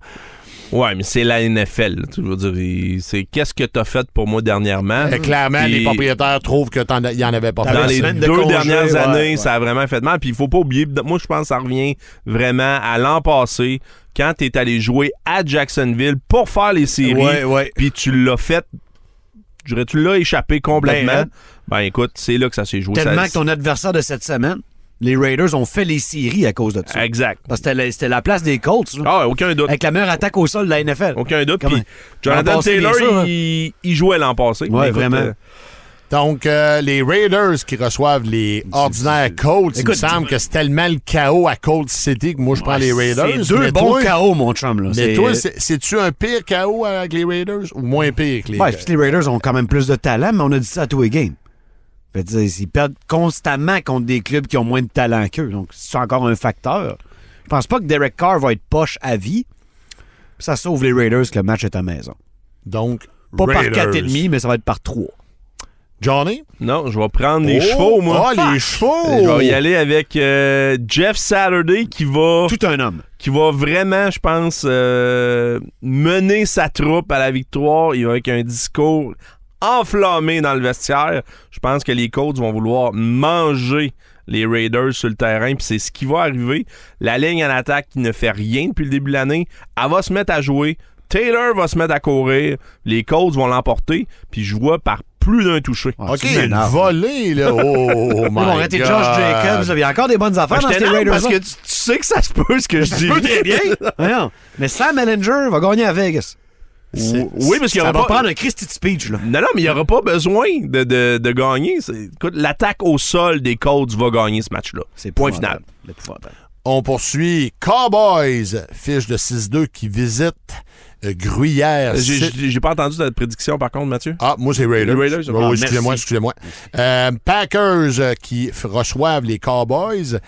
[0.71, 2.07] Ouais, mais c'est la NFL.
[2.13, 5.09] Tu veux dire, c'est qu'est-ce que t'as fait pour moi dernièrement?
[5.23, 8.03] Clairement, Puis- les propriétaires trouvent que t'en- y en avait pas dans fait.
[8.03, 9.37] les de deux congé, dernières ouais, années, ouais.
[9.39, 10.19] ça a vraiment fait mal.
[10.21, 13.81] Puis il faut pas oublier, moi je pense que ça revient vraiment à l'an passé,
[14.15, 17.73] quand tu es allé jouer à Jacksonville pour faire les séries, Ouais, ouais.
[17.75, 18.67] puis tu l'as fait,
[19.75, 21.13] dirais, tu l'as échappé complètement.
[21.13, 21.29] Ben,
[21.69, 21.87] Ben, raide.
[21.89, 22.95] écoute, c'est là que ça s'est joué.
[22.95, 24.59] Tellement Ça- que ton adversaire de cette semaine,
[25.01, 27.05] les Raiders ont fait les séries à cause de ça.
[27.05, 27.41] Exact.
[27.49, 29.69] Parce que c'était la, place des Colts, Ah, aucun doute.
[29.69, 31.15] avec la meilleure attaque au sol de la NFL.
[31.17, 31.61] Aucun doute.
[31.65, 31.83] Puis
[32.23, 33.25] Jonathan Taylor, hein.
[33.27, 34.69] il, il jouait l'an passé.
[34.69, 35.17] Ouais, écoute, vraiment.
[35.19, 35.33] euh,
[36.11, 40.89] Donc, euh, les Raiders qui reçoivent les ordinaires Colts, il me semble que c'est tellement
[40.89, 43.45] le chaos à Colt City que moi, je prends les Raiders.
[43.45, 44.81] C'est deux bons KO, mon chum.
[44.81, 44.89] Là.
[44.89, 48.53] Mais C'est- toi, c'est- c'est-tu un pire chaos avec les Raiders ou moins pire que
[48.53, 50.83] les Ouais, les Raiders ont quand même plus de talent, mais on a dit ça
[50.83, 51.35] à tous les games.
[52.15, 55.51] Fait dire, ils perdent constamment contre des clubs qui ont moins de talent qu'eux.
[55.51, 56.97] Donc, c'est encore un facteur.
[57.45, 59.45] Je pense pas que Derek Carr va être poche à vie.
[60.39, 62.15] Ça sauve les Raiders que le match est à maison.
[62.65, 63.07] Donc,
[63.37, 63.73] Pas Raiders.
[63.73, 65.05] par 4,5, mais ça va être par 3.
[66.01, 66.43] Johnny?
[66.61, 67.63] Non, je vais prendre les Oh!
[67.73, 68.33] chevaux, moi.
[68.37, 68.95] Ah, les chevaux!
[69.25, 73.03] Je vais y aller avec euh, Jeff Saturday qui va Tout un homme.
[73.19, 77.95] qui va vraiment, je pense, euh, mener sa troupe à la victoire.
[77.97, 79.15] Il va avec un discours
[79.61, 81.23] enflammé dans le vestiaire.
[81.51, 83.93] Je pense que les Colts vont vouloir manger
[84.29, 86.67] les Raiders sur le terrain, puis c'est ce qui va arriver.
[87.01, 89.47] La ligne en attaque qui ne fait rien depuis le début de l'année,
[89.83, 90.77] elle va se mettre à jouer.
[91.09, 92.59] Taylor va se mettre à courir.
[92.85, 95.91] Les Colts vont l'emporter, puis je vois par plus d'un touché.
[95.99, 97.51] Ah, OK, une volée, là.
[97.53, 98.87] Oh, oh Ils vont my arrêter God.
[98.87, 99.67] Josh Jacobs.
[99.77, 101.13] Il y a encore des bonnes affaires Ah, dans je ces Raiders.
[101.13, 103.09] parce que tu, tu sais que ça se peut ce que je dis.
[103.09, 103.59] peut très bien.
[103.99, 104.31] Voyons.
[104.59, 106.37] Mais Sam Ellinger va gagner à Vegas.
[106.95, 108.15] Oui, parce qu'il y Ça aura va pas...
[108.15, 109.19] prendre un Christy speech, là.
[109.23, 111.79] Non, non, mais il n'y aura pas besoin de, de, de gagner.
[112.15, 114.83] Écoute, l'attaque au sol des Colts va gagner ce match-là.
[114.97, 115.61] C'est point final.
[116.65, 120.35] On poursuit Cowboys, fiche de 6-2 qui visite
[121.05, 121.95] Gruyère.
[121.97, 124.17] J'ai pas entendu ta prédiction, par contre, Mathieu?
[124.21, 124.99] Ah, moi, c'est Raiders.
[124.99, 126.35] Raiders, Oh, excusez-moi, excusez-moi.
[126.77, 130.19] Euh, Packers euh, qui reçoivent les Cowboys.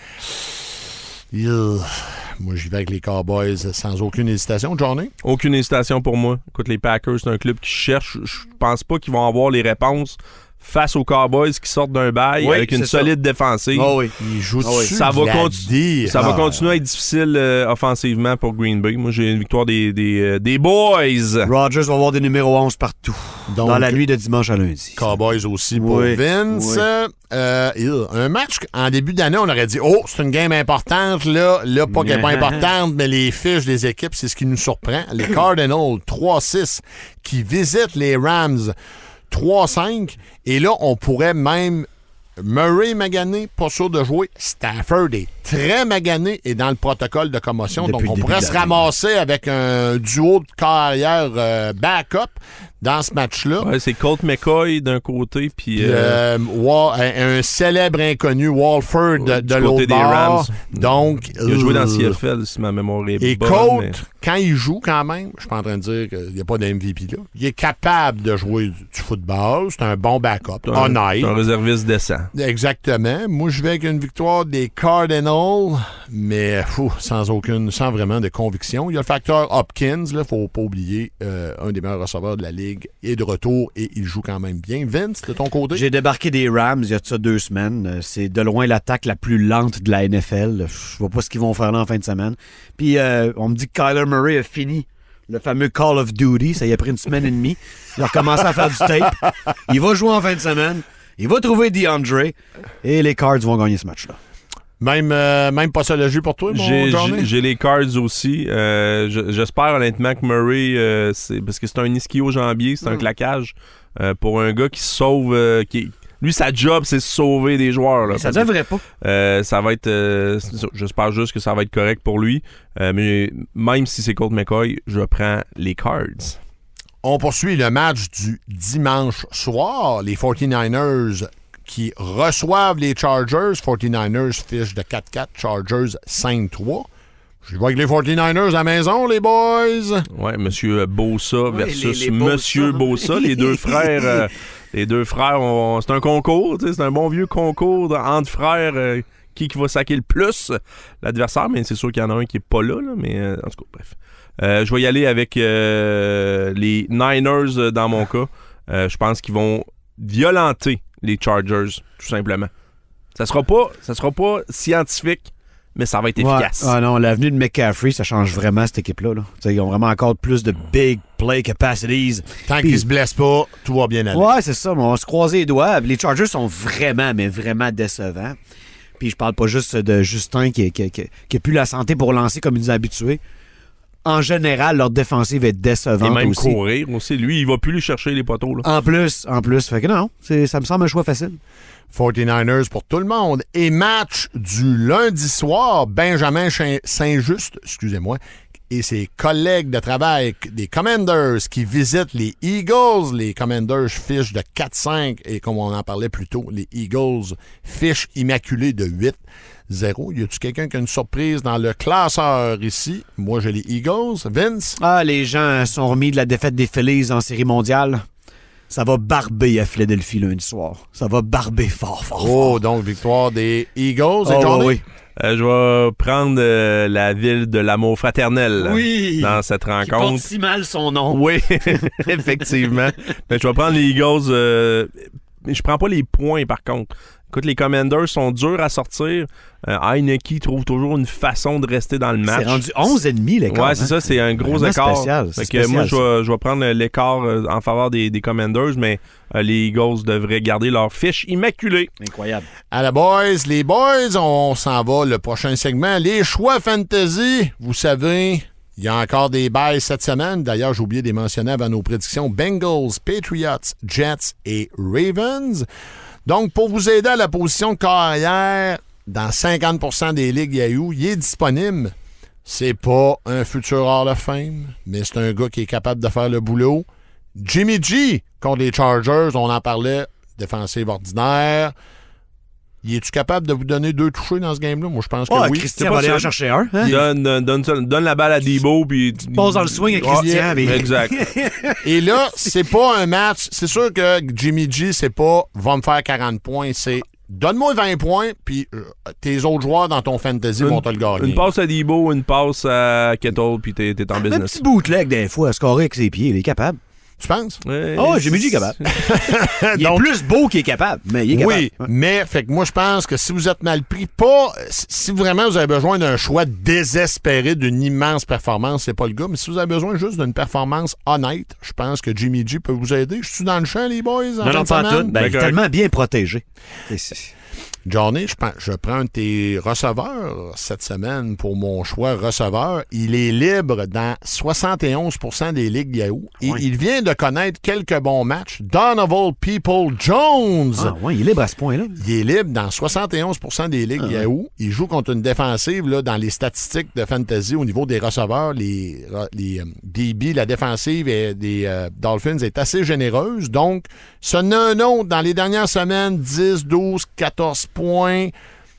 [1.33, 4.75] Moi, j'y vais avec les Cowboys sans aucune hésitation.
[4.77, 5.11] Journée?
[5.23, 6.39] Aucune hésitation pour moi.
[6.49, 8.17] Écoute, les Packers, c'est un club qui cherche.
[8.23, 10.17] Je pense pas qu'ils vont avoir les réponses
[10.63, 12.99] face aux Cowboys qui sortent d'un bail Oui, avec une ça.
[12.99, 13.81] solide défensive.
[13.83, 14.09] Oh oui.
[14.21, 14.85] Ils jouent Ah oui.
[14.85, 15.21] Ça va,
[16.31, 16.33] Ah.
[16.33, 18.93] continuer à être difficile euh, offensivement pour Green Bay.
[18.95, 21.45] Moi, j'ai une victoire des, des, euh, des Boys.
[21.49, 23.15] Rogers va avoir des numéros 11 partout.
[23.55, 24.93] Donc, dans la nuit de dimanche à lundi.
[24.95, 26.75] Cowboys aussi pour Oui, Vince.
[26.77, 26.81] oui.
[27.33, 27.71] Euh,
[28.13, 31.25] un match en début d'année, on aurait dit Oh, c'est une game importante.
[31.25, 34.45] Là, là pas qu'elle n'est pas importante, mais les fiches des équipes, c'est ce qui
[34.45, 35.01] nous surprend.
[35.13, 36.79] Les Cardinals 3-6
[37.23, 38.73] qui visitent les Rams
[39.31, 40.15] 3-5.
[40.45, 41.85] Et là, on pourrait même.
[42.41, 44.29] Murray magané, pas sûr de jouer.
[44.37, 47.87] Stafford est très magané et dans le protocole de commotion.
[47.87, 52.31] Depuis donc, on pourrait se ramasser avec un duo de carrière euh, backup
[52.81, 53.63] dans ce match-là.
[53.65, 59.55] Ouais, c'est Colt McCoy d'un côté, puis euh, euh, un, un célèbre inconnu, Walford, de,
[59.55, 59.99] l'autre des bord.
[59.99, 60.43] Rams.
[60.73, 63.49] Donc, il a joué dans euh, CFL, si ma mémoire est Et bonne.
[63.49, 63.91] Colt, mais-
[64.23, 66.45] quand il joue quand même, je suis pas en train de dire qu'il n'y a
[66.45, 69.69] pas d'MVP là, il est capable de jouer du, du football.
[69.71, 71.21] C'est un bon backup, un- honnête.
[71.21, 72.19] c'est un réserviste décent.
[72.37, 73.21] Exactement.
[73.27, 75.75] Moi, je vais avec une victoire des Cardinals,
[76.11, 78.89] mais fou, sans aucune, sans vraiment de conviction.
[78.91, 82.37] Il y a le facteur Hopkins, là, faut pas oublier, euh, un des meilleurs receveurs
[82.37, 82.70] de la ligue
[83.03, 84.85] est de retour et il joue quand même bien.
[84.87, 85.77] Vince, de ton côté?
[85.77, 87.87] J'ai débarqué des Rams il y a deux semaines.
[87.87, 90.65] Euh, C'est de loin l'attaque la plus lente de la NFL.
[90.67, 92.35] Je vois pas ce qu'ils vont faire là en fin de semaine.
[92.77, 94.87] Puis euh, on me dit que Kyler Murray a fini
[95.29, 96.53] le fameux Call of Duty.
[96.53, 97.57] Ça y a pris une semaine et demie.
[97.97, 99.15] Il a recommencé à faire du tape.
[99.73, 100.81] Il va jouer en fin de semaine.
[101.17, 102.31] Il va trouver DeAndre.
[102.83, 104.15] Et les Cards vont gagner ce match-là.
[104.81, 107.19] Même, euh, même pas ça le jeu pour toi, mon J'ai- Johnny?
[107.19, 108.47] J'ai j'ai les Cards aussi.
[108.49, 112.77] Euh, je- J'espère honnêtement que Murray, euh, c'est parce que c'est un ischio-jambier, Hmm.
[112.77, 113.53] c'est un claquage.
[113.99, 117.73] euh, pour un gars qui se sauve, euh, qui, lui, sa job, c'est sauver des
[117.73, 118.07] joueurs.
[118.07, 118.79] Là, Ça devrait pas.
[119.05, 119.87] euh, ça va être.
[119.87, 120.39] euh.
[120.73, 122.41] J'espère juste que ça va être correct pour lui.
[122.79, 126.39] Euh, mais même si c'est Colt McCoy, je prends les Cards.
[127.03, 130.03] On poursuit le match du dimanche soir.
[130.03, 131.25] Les 49ers
[131.71, 133.53] qui reçoivent les Chargers.
[133.65, 136.83] 49ers fiche de 4-4, Chargers 5-3.
[137.47, 140.01] Je vois avec les 49ers à la maison, les boys.
[140.17, 142.11] Ouais, Monsieur Bossa Oui, versus les-.
[142.11, 144.01] Monsieur Bossa, les deux frères.
[144.03, 144.27] euh,
[144.73, 145.39] les deux frères,
[145.81, 148.73] c'est un concours, tu sais, c'est un bon vieux concours de- entre frères.
[148.75, 149.01] euh,
[149.33, 150.51] qui, qui va saquer le plus
[151.01, 153.17] l'adversaire, mais c'est sûr qu'il y en a un qui est pas là, là, mais
[153.17, 153.95] euh, en tout cas, bref.
[154.43, 158.25] Euh, je vais y aller avec euh, les Niners dans mon cas.
[158.69, 159.63] Euh, je pense qu'ils vont
[159.97, 162.47] violenter les Chargers, tout simplement.
[163.17, 165.33] Ça sera pas, ça sera pas scientifique,
[165.75, 166.31] mais ça va être Ouais.
[166.33, 166.63] efficace.
[166.67, 169.13] Ah non, l'avenue de McCaffrey, ça change vraiment cette équipe-là.
[169.15, 169.23] là.
[169.45, 172.21] Ils ont vraiment encore plus de big play capacities.
[172.47, 174.17] Tant Puis- qu'il se blesse pas, tout va bien aller.
[174.19, 175.79] Ouais, c'est ça, mais on va se croiser les doigts.
[175.81, 178.33] Les Chargers sont vraiment, mais vraiment décevants.
[178.99, 181.95] Puis je parle pas juste de Justin qui, qui, qui, qui a plus la santé
[181.95, 183.19] pour lancer comme il nous a habitués.
[184.03, 186.51] En général, leur défensive est Et décevante même aussi.
[186.51, 187.17] courir aussi.
[187.17, 188.55] Lui, il va plus lui chercher les poteaux.
[188.55, 188.63] Là.
[188.65, 189.67] En plus, en plus.
[189.67, 191.33] Fait que non, c'est- ça me semble un choix facile.
[191.95, 193.43] 49ers pour tout le monde.
[193.53, 196.47] Et match du lundi soir, Benjamin
[196.83, 198.17] Saint-Just, excusez-moi,
[198.69, 203.13] et ses collègues de travail des Commanders qui visitent les Eagles.
[203.15, 208.07] Les Commanders fichent de 4-5 et comme on en parlait plus tôt, les Eagles fichent
[208.15, 208.85] immaculés de
[209.71, 210.13] 8-0.
[210.19, 213.03] Y a-tu quelqu'un qui a une surprise dans le classeur ici?
[213.17, 214.17] Moi, j'ai les Eagles.
[214.25, 214.75] Vince?
[214.81, 218.01] Ah, les gens sont remis de la défaite des Phillies en série mondiale.
[218.67, 220.87] Ça va barber à Philadelphie lundi soir.
[220.93, 222.51] Ça va barber fort, fort, fort.
[222.53, 224.31] Oh, donc victoire des Eagles.
[224.31, 224.81] Et Oh, oui.
[225.23, 229.19] Euh, je vais prendre euh, la ville de l'amour fraternel Oui.
[229.21, 230.23] dans cette Qui porte rencontre.
[230.23, 231.15] si mal son nom.
[231.21, 231.39] Oui,
[232.07, 232.89] effectivement.
[233.29, 234.29] Mais je vais prendre les Eagles.
[234.29, 234.87] euh,
[235.47, 236.95] je prends pas les points, par contre.
[237.31, 239.25] Écoute, les Commanders sont durs à sortir.
[239.65, 242.43] Euh, Heineke trouve toujours une façon de rester dans le match.
[242.43, 243.69] C'est rendu 11 ennemis, l'écart.
[243.69, 243.87] Ouais, c'est hein?
[243.87, 244.97] ça, c'est un gros écart.
[244.97, 248.09] spécial, Fait que moi, je spécial, vais, je vais prendre l'écart euh, en faveur des,
[248.09, 248.99] des Commanders, mais
[249.33, 251.89] euh, les Eagles devraient garder leur fiche immaculée.
[252.01, 252.45] Incroyable.
[252.69, 255.99] À la boys, les boys, on s'en va le prochain segment.
[255.99, 258.43] Les choix fantasy, vous savez,
[258.77, 260.43] il y a encore des bails cette semaine.
[260.43, 262.29] D'ailleurs, j'ai oublié de les mentionner avant nos prédictions.
[262.29, 265.65] Bengals, Patriots, Jets et Ravens.
[266.25, 271.15] Donc, pour vous aider à la position carrière, dans 50% des ligues Yahoo, il est
[271.15, 271.91] disponible.
[272.43, 276.09] C'est pas un futur Hall of Fame, mais c'est un gars qui est capable de
[276.09, 276.85] faire le boulot.
[277.35, 280.05] Jimmy G contre les Chargers, on en parlait,
[280.37, 281.73] défensive ordinaire.
[282.83, 284.89] Y es-tu capable de vous donner deux touchés dans ce game-là?
[284.89, 285.59] Moi, je pense que Oh, oui.
[285.59, 286.67] Christian va aller en chercher un.
[286.73, 286.89] Hein?
[286.89, 289.13] Donne, donne, donne ça- donne la balle à Debo, puis...
[289.35, 291.13] Pose dans le swing à Christian, Ouais, mais- Exact.
[291.85, 293.47] Et là, c'est pas un match.
[293.51, 296.71] C'est sûr que Jimmy G, c'est pas va me faire 40 points.
[296.73, 298.83] C'est donne-moi 20 points, puis euh,
[299.21, 301.29] tes autres joueurs dans ton fantasy vont te le gagner.
[301.29, 304.53] Une passe à Debo, une passe à Kettle, puis t'es t'es en Un business.
[304.53, 306.29] petit bootleg, des fois, à scorer avec ses pieds.
[306.29, 306.77] Il est capable.
[307.21, 307.59] Tu penses?
[307.67, 308.77] Ouais, Oh, Jimmy G est capable.
[309.77, 311.53] Il est Donc- plus beau qu'il est capable, mais il est capable.
[311.55, 315.11] Oui, mais fait que moi je pense que si vous êtes mal pris, pas si
[315.11, 319.37] vraiment vous avez besoin d'un choix désespéré d'une immense performance, c'est pas le gars, mais
[319.37, 322.91] si vous avez besoin juste d'une performance honnête, je pense que Jimmy G peut vous
[322.93, 323.19] aider.
[323.21, 325.07] Je suis dans le champ les boys Non, pas en tout.
[325.07, 325.41] Ben, il est D'accord.
[325.41, 326.43] tellement bien protégé.
[327.87, 332.83] Johnny, je, prends- je prends un de tes receveurs cette semaine pour mon choix receveur.
[332.91, 336.23] Il est libre dans 71% des ligues Yahoo.
[336.41, 338.61] Et il vient de connaître quelques bons matchs.
[338.61, 340.73] Donovan People Jones.
[340.79, 341.85] Ah, ouais, il est libre à ce point-là.
[342.07, 344.11] Il est libre dans 71% des ligues Ah.
[344.11, 344.47] Yahoo.
[344.59, 348.53] Il joue contre une défensive là, dans les statistiques de fantasy au niveau des receveurs.
[348.53, 353.49] Les, les euh, DB, la défensive et des euh, Dolphins est assez généreuse.
[353.49, 353.85] Donc,
[354.19, 357.40] ce n'est un autre dans les dernières semaines, 10, 12, 14
[357.73, 358.27] points.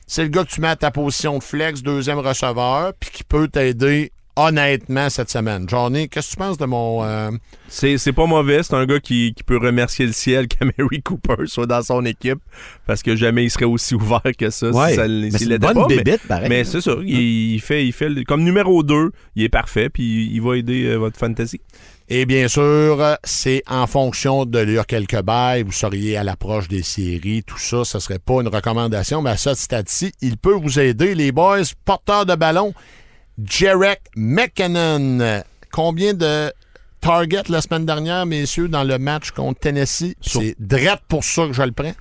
[0.07, 3.23] C'est le gars que tu mets à ta position de flex, deuxième receveur, puis qui
[3.23, 5.69] peut t'aider honnêtement cette semaine.
[5.69, 7.03] Johnny, qu'est-ce que tu penses de mon...
[7.03, 7.29] euh,
[7.67, 8.63] C'est c'est pas mauvais.
[8.63, 12.39] C'est un gars qui, qui peut remercier le ciel qu'Amary Cooper soit dans son équipe
[12.87, 14.89] parce que jamais il serait aussi ouvert que ça Ouais.
[14.89, 15.85] si ça Mais s'il c'est une bonne pas.
[15.87, 16.49] mais- bébête, pareil.
[16.49, 16.95] Mais c'est ça.
[17.05, 20.85] Il, il fait, il fait comme numéro 2, il est parfait puis il va aider
[20.85, 21.61] euh, votre fantasy.
[22.09, 26.83] Et bien sûr, c'est en fonction de lire quelques bails, vous seriez à l'approche des
[26.83, 30.79] séries, tout ça, ce serait pas une recommandation, mais à ce stade-ci, il peut vous
[30.79, 31.15] aider.
[31.15, 32.73] Les boys, porteurs de ballon,
[33.43, 35.41] Jarek McKinnon.
[35.71, 36.51] Combien de
[37.01, 40.13] targets la semaine dernière, messieurs, dans le match contre Tennessee?
[40.21, 41.93] Sur- C'est drette pour ça que je le prends.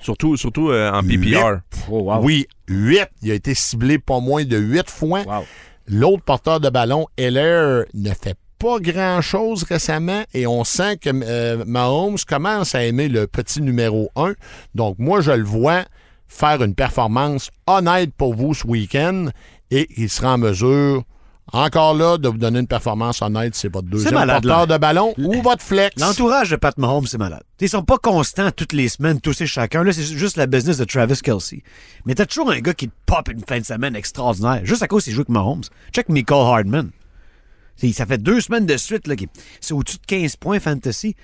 [0.00, 1.58] Surtout, surtout euh, en PPR.
[1.90, 2.22] Oh, wow.
[2.22, 3.08] Oui, 8.
[3.22, 5.22] Il a été ciblé pas moins de 8 fois.
[5.26, 5.44] Wow.
[5.88, 11.64] L'autre porteur de ballon, Heller, ne fait pas grand-chose récemment et on sent que euh,
[11.66, 14.34] Mahomes commence à aimer le petit numéro 1.
[14.74, 15.84] Donc, moi, je le vois
[16.26, 19.28] faire une performance honnête pour vous ce week-end
[19.70, 21.04] et il sera en mesure,
[21.52, 23.54] encore là, de vous donner une performance honnête.
[23.54, 24.66] C'est votre deuxième malade, porteur là.
[24.66, 26.00] de ballon ou votre flex.
[26.00, 27.42] L'entourage de Pat Mahomes, c'est malade.
[27.60, 29.82] Ils sont pas constants toutes les semaines, tous et chacun.
[29.82, 31.62] Là, c'est juste la business de Travis Kelsey.
[32.04, 34.88] Mais t'as toujours un gars qui te pop une fin de semaine extraordinaire, juste à
[34.88, 35.64] cause qu'il joue avec Mahomes.
[35.92, 36.90] Check Michael Hardman.
[37.92, 39.14] Ça fait deux semaines de suite, là,
[39.60, 41.14] c'est au-dessus de 15 points fantasy.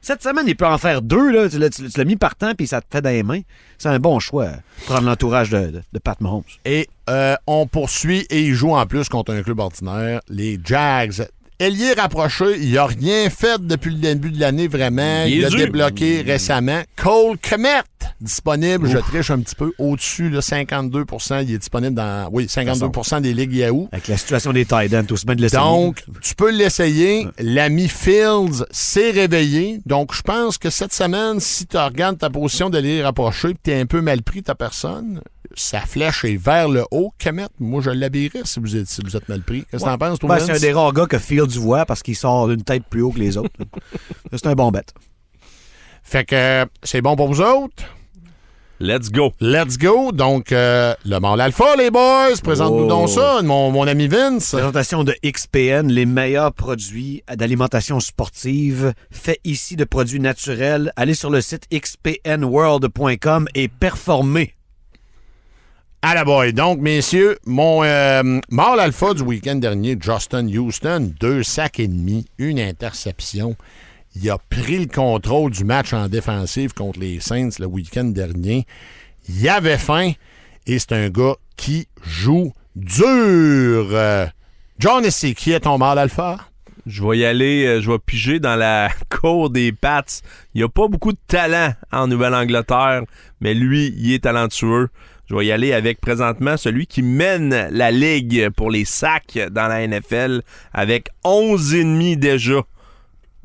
[0.00, 1.48] Cette semaine, il peut en faire deux, là.
[1.48, 3.40] Tu l'as, mis par temps, puis ça te fait dans les mains.
[3.78, 4.50] C'est un bon choix,
[4.84, 6.42] prendre l'entourage de, de- de Pat Mahomes.
[6.66, 11.26] Et euh, on poursuit et il joue en plus contre un club ordinaire, les Jags.
[11.60, 15.24] Ailier rapproché, il n'a rien fait depuis le début de l'année vraiment.
[15.24, 16.82] Il Il, a débloqué récemment.
[16.96, 17.82] Cole Kmet
[18.20, 23.20] disponible, je triche un petit peu, au-dessus, là, 52% il est disponible dans, oui, 52%
[23.20, 23.88] des ligues Yahoo.
[23.92, 25.62] Avec la situation des Titans, tout bien de l'essayer.
[25.62, 27.26] Donc, tu peux l'essayer.
[27.38, 29.80] L'ami Fields s'est réveillé.
[29.86, 33.56] Donc, je pense que cette semaine, si tu regardes ta position de lire rapprochée et
[33.62, 35.20] tu es un peu mal pris ta personne,
[35.56, 37.12] sa flèche est vers le haut.
[37.18, 39.64] Kemet, moi, je l'habillerais si vous êtes, si vous êtes mal pris.
[39.70, 40.46] Qu'est-ce que t'en penses, toi, Ben, Vince?
[40.46, 43.10] c'est un des rares gars que Fields voit parce qu'il sort d'une tête plus haut
[43.12, 43.50] que les autres.
[44.32, 44.82] c'est un bon bet.
[46.02, 47.84] Fait que c'est bon pour vous autres?
[48.80, 49.32] Let's go.
[49.40, 50.10] Let's go.
[50.10, 52.34] Donc, euh, le mâle alpha, les boys.
[52.42, 52.88] Présente-nous Oh.
[52.88, 54.50] donc ça, mon, mon ami Vince.
[54.50, 60.92] Présentation de XPN, les meilleurs produits d'alimentation sportive faits ici de produits naturels.
[60.96, 64.54] Allez sur le site xpnworld.com et performez.
[66.06, 66.52] À la boy.
[66.52, 72.26] Donc, messieurs, mon euh, mâle alpha du week-end dernier, Justin Houston, deux sacs et demi,
[72.36, 73.56] une interception.
[74.14, 78.66] Il a pris le contrôle du match en défensive contre les Saints le week-end dernier.
[79.30, 80.12] Il avait faim
[80.66, 83.88] et c'est un gars qui joue dur.
[83.92, 84.26] Euh,
[84.78, 86.38] John, c'est qui est ton mâle alpha?
[86.84, 90.04] Je vais y aller, euh, je vais piger dans la cour des Pats.
[90.54, 93.04] Il n'y a pas beaucoup de talent en Nouvelle-Angleterre,
[93.40, 94.90] mais lui, il est talentueux.
[95.26, 99.68] Je vais y aller avec présentement celui qui mène la ligue pour les sacs dans
[99.68, 102.62] la NFL avec 11 ennemis déjà.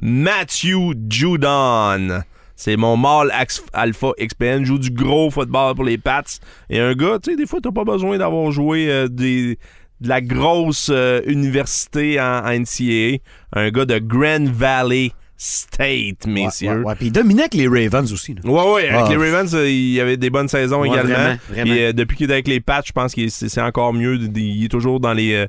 [0.01, 2.21] Matthew Judon.
[2.55, 3.31] C'est mon mâle
[3.71, 4.65] alpha XPN.
[4.65, 6.23] Joue du gros football pour les Pats.
[6.69, 9.55] Et un gars, tu sais, des fois, t'as pas besoin d'avoir joué euh, de
[10.01, 13.19] la grosse euh, université en NCAA.
[13.53, 15.11] Un gars de Grand Valley
[15.41, 16.69] State, messieurs.
[16.69, 16.95] Ouais, ouais, ouais.
[16.95, 18.33] Puis il dominait avec les Ravens aussi.
[18.35, 18.41] là.
[18.43, 19.09] Ouais, ouais, avec Ah.
[19.09, 21.13] les Ravens, euh, il y avait des bonnes saisons Ouais, également.
[21.13, 21.71] vraiment, vraiment.
[21.71, 24.19] Puis, euh, depuis qu'il est avec les Pats, je pense que c'est c'est encore mieux.
[24.35, 25.33] Il est toujours dans les.
[25.33, 25.47] euh,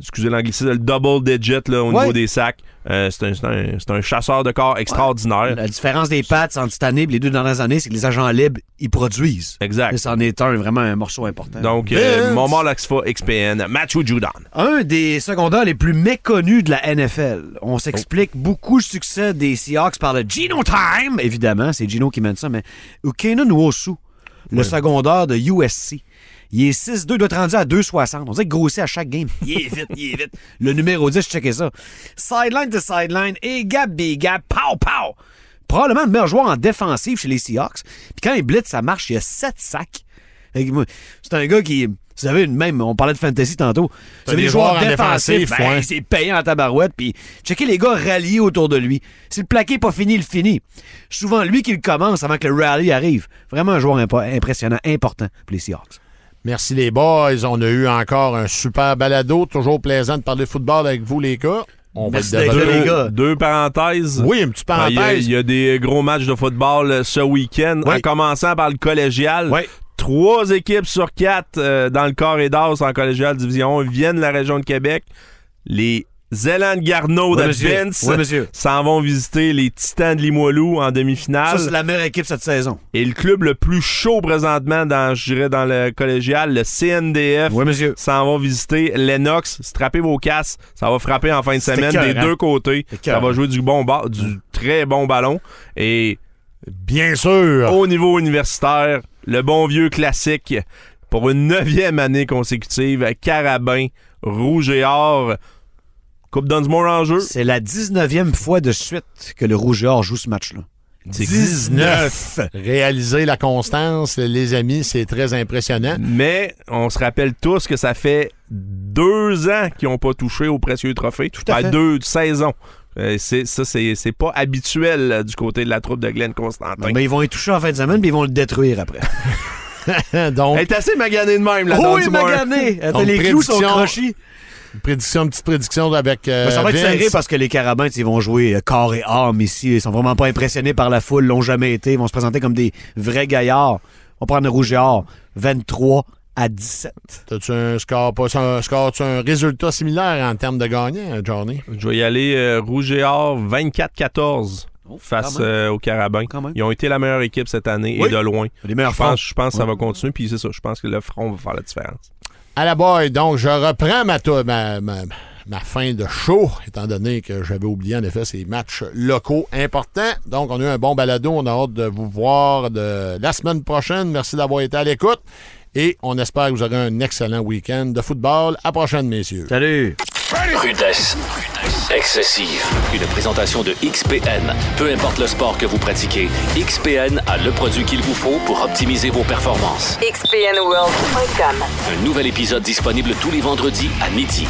[0.00, 2.00] excusez l'anglicisme, le double digit là, au Ouais.
[2.00, 2.58] niveau des sacs.
[2.90, 5.54] Euh, c'est un, c'est un- c'est un chasseur de corps extraordinaire.
[5.56, 8.04] La différence des Pats entre cette année et les deux dernières années, c'est que les
[8.04, 9.56] agents libres, ils produisent.
[9.62, 9.94] Exact.
[9.94, 11.60] Et c'en est un, vraiment un morceau important.
[11.62, 12.46] Donc, euh, mon
[13.06, 14.28] XPN, Matthew Judon.
[14.52, 17.58] Un des secondaires les plus méconnus de la NFL.
[17.62, 21.18] On s'explique beaucoup le succès des Seahawks par le Gino Time.
[21.20, 22.62] Évidemment, c'est Gino qui mène ça, mais
[23.02, 23.92] Ukena Nwosu,
[24.50, 26.02] le secondaire de USC.
[26.56, 28.26] Il est 6-2, il doit être rendu à 2,60.
[28.28, 29.26] On dirait qu'il grossit à chaque game.
[29.44, 30.32] Il est vite, il est vite.
[30.60, 31.72] Le numéro 10, checkez ça.
[32.14, 35.16] Sideline to sideline, et gap, big gap, pow, pow.
[35.66, 37.82] Probablement le meilleur joueur en défensive chez les Seahawks.
[37.82, 40.04] Puis quand il blitz, ça marche, il y a 7 sacs.
[40.54, 41.86] C'est un gars qui.
[41.86, 43.90] Vous savez, même, on parlait de fantasy tantôt.
[43.90, 43.90] Vous
[44.26, 46.92] savez, des les joueurs joueurs en défensifs, défensif, ben, c'est payant en tabarouette.
[46.96, 49.02] Puis checker les gars ralliés autour de lui.
[49.28, 50.60] Si le plaqué n'est pas fini, il finit.
[51.10, 53.26] Souvent lui qui le commence avant que le rallye arrive.
[53.50, 56.03] Vraiment un joueur impressionnant, important pour les Seahawks.
[56.44, 57.44] Merci les boys.
[57.44, 59.46] On a eu encore un super balado.
[59.46, 61.62] Toujours plaisant de parler football avec vous, les gars.
[61.94, 62.80] On va développer.
[62.80, 63.08] les gars.
[63.10, 64.22] Deux parenthèses.
[64.26, 65.26] Oui, une petite Ben, Il y, a- parenthèse.
[65.26, 67.94] il y a des gros matchs de football euh, ce week-end, Oui.
[67.96, 69.48] en commençant par le collégial.
[69.50, 69.60] Oui.
[69.96, 74.16] Trois équipes sur quatre euh, dans le corps et d'as en collégial division 1 viennent
[74.16, 75.04] de la région de Québec.
[75.66, 77.52] Les Zélande Garneau Oui, de.
[77.52, 81.58] Vince Oui, s'en vont visiter les Titans de Limoilou en Ça, demi-finale.
[81.60, 82.78] c'est la meilleure équipe cette saison.
[82.92, 87.52] Et le club le plus chaud présentement dans, je dirais, dans le collégial, le CNDF,
[87.52, 87.94] Oui, monsieur.
[87.96, 89.58] s'en vont visiter Lennox.
[89.62, 90.56] Strappez vos casses.
[90.74, 92.84] Ça va frapper en fin de semaine des deux côtés.
[93.02, 95.40] Ça va jouer du bon ba- du très bon ballon.
[95.76, 96.18] Et
[96.66, 97.72] Bien sûr.
[97.72, 100.54] au niveau universitaire, le bon vieux classique
[101.10, 103.86] pour une neuvième année consécutive, Carabin,
[104.22, 105.34] Rouge et Or.
[106.34, 107.20] Coupe Dunsmore en jeu.
[107.20, 109.04] C'est la 19e fois de suite
[109.36, 110.62] que le Rouge et Or joue ce match-là.
[111.12, 112.40] C'est 19.
[112.54, 115.94] Réaliser la constance, les amis, c'est très impressionnant.
[116.00, 120.58] Mais on se rappelle tous que ça fait deux ans qu'ils n'ont pas touché au
[120.58, 121.30] précieux trophée.
[121.30, 121.70] Tout à fait.
[121.70, 122.54] Deux saisons.
[122.98, 126.34] Euh, c'est, ça, c'est, c'est pas habituel euh, du côté de la troupe de Glenn
[126.34, 126.90] Constantin.
[126.90, 128.98] Ben, ils vont y toucher en fin de semaine, puis ils vont le détruire après.
[130.32, 132.24] Donc, Elle est assez maganée de même, la oh, il Dunsmore.
[132.24, 132.82] magané!
[132.82, 133.60] Attends, Donc, les clous sont
[134.74, 134.82] crochis.
[134.82, 136.84] prédiction, petite prédiction avec euh, ça va être Vince.
[136.92, 139.74] serré parce que les Carabins, ils vont jouer euh, corps et âme ici.
[139.74, 141.92] Ils sont vraiment pas impressionnés par la foule, l'ont jamais été.
[141.94, 143.80] Ils vont se présenter comme des vrais gaillards.
[144.20, 145.04] On prend le rouge et or,
[145.36, 146.04] 23
[146.36, 146.92] à 17.
[147.26, 151.60] T'as-tu un score, pas un score, tu un résultat similaire en termes de gagnants, Johnny?
[151.78, 154.66] Je vais y aller euh, Rouge et Or 24-14
[154.98, 156.24] face euh, aux Carabins.
[156.54, 158.08] Ils ont été la meilleure équipe cette année Oui.
[158.08, 158.48] et de loin.
[158.64, 160.48] Les meilleurs Je pense, je pense que ça va continuer, puis c'est ça.
[160.52, 162.10] Je pense que le front va faire la différence.
[162.56, 167.96] À la boy, donc je reprends ma, fin de show, étant donné que j'avais oublié
[167.96, 170.12] en effet ces matchs locaux importants.
[170.26, 173.64] Donc on a eu un bon balado, on a hâte de vous voir la semaine
[173.64, 174.12] prochaine.
[174.12, 175.20] Merci d'avoir été à l'écoute
[175.74, 178.56] et on espère que vous aurez un excellent week-end de football.
[178.62, 179.46] À prochaine, messieurs.
[179.48, 179.96] Salut!
[180.32, 181.16] Rudesse.
[181.90, 182.64] Excessive.
[182.94, 184.54] Une présentation de XPN.
[184.78, 188.62] Peu importe le sport que vous pratiquez, XPN a le produit qu'il vous faut pour
[188.62, 189.98] optimiser vos performances.
[190.00, 191.64] XPNWorld.com.
[191.92, 194.46] Un nouvel épisode disponible tous les vendredis à midi.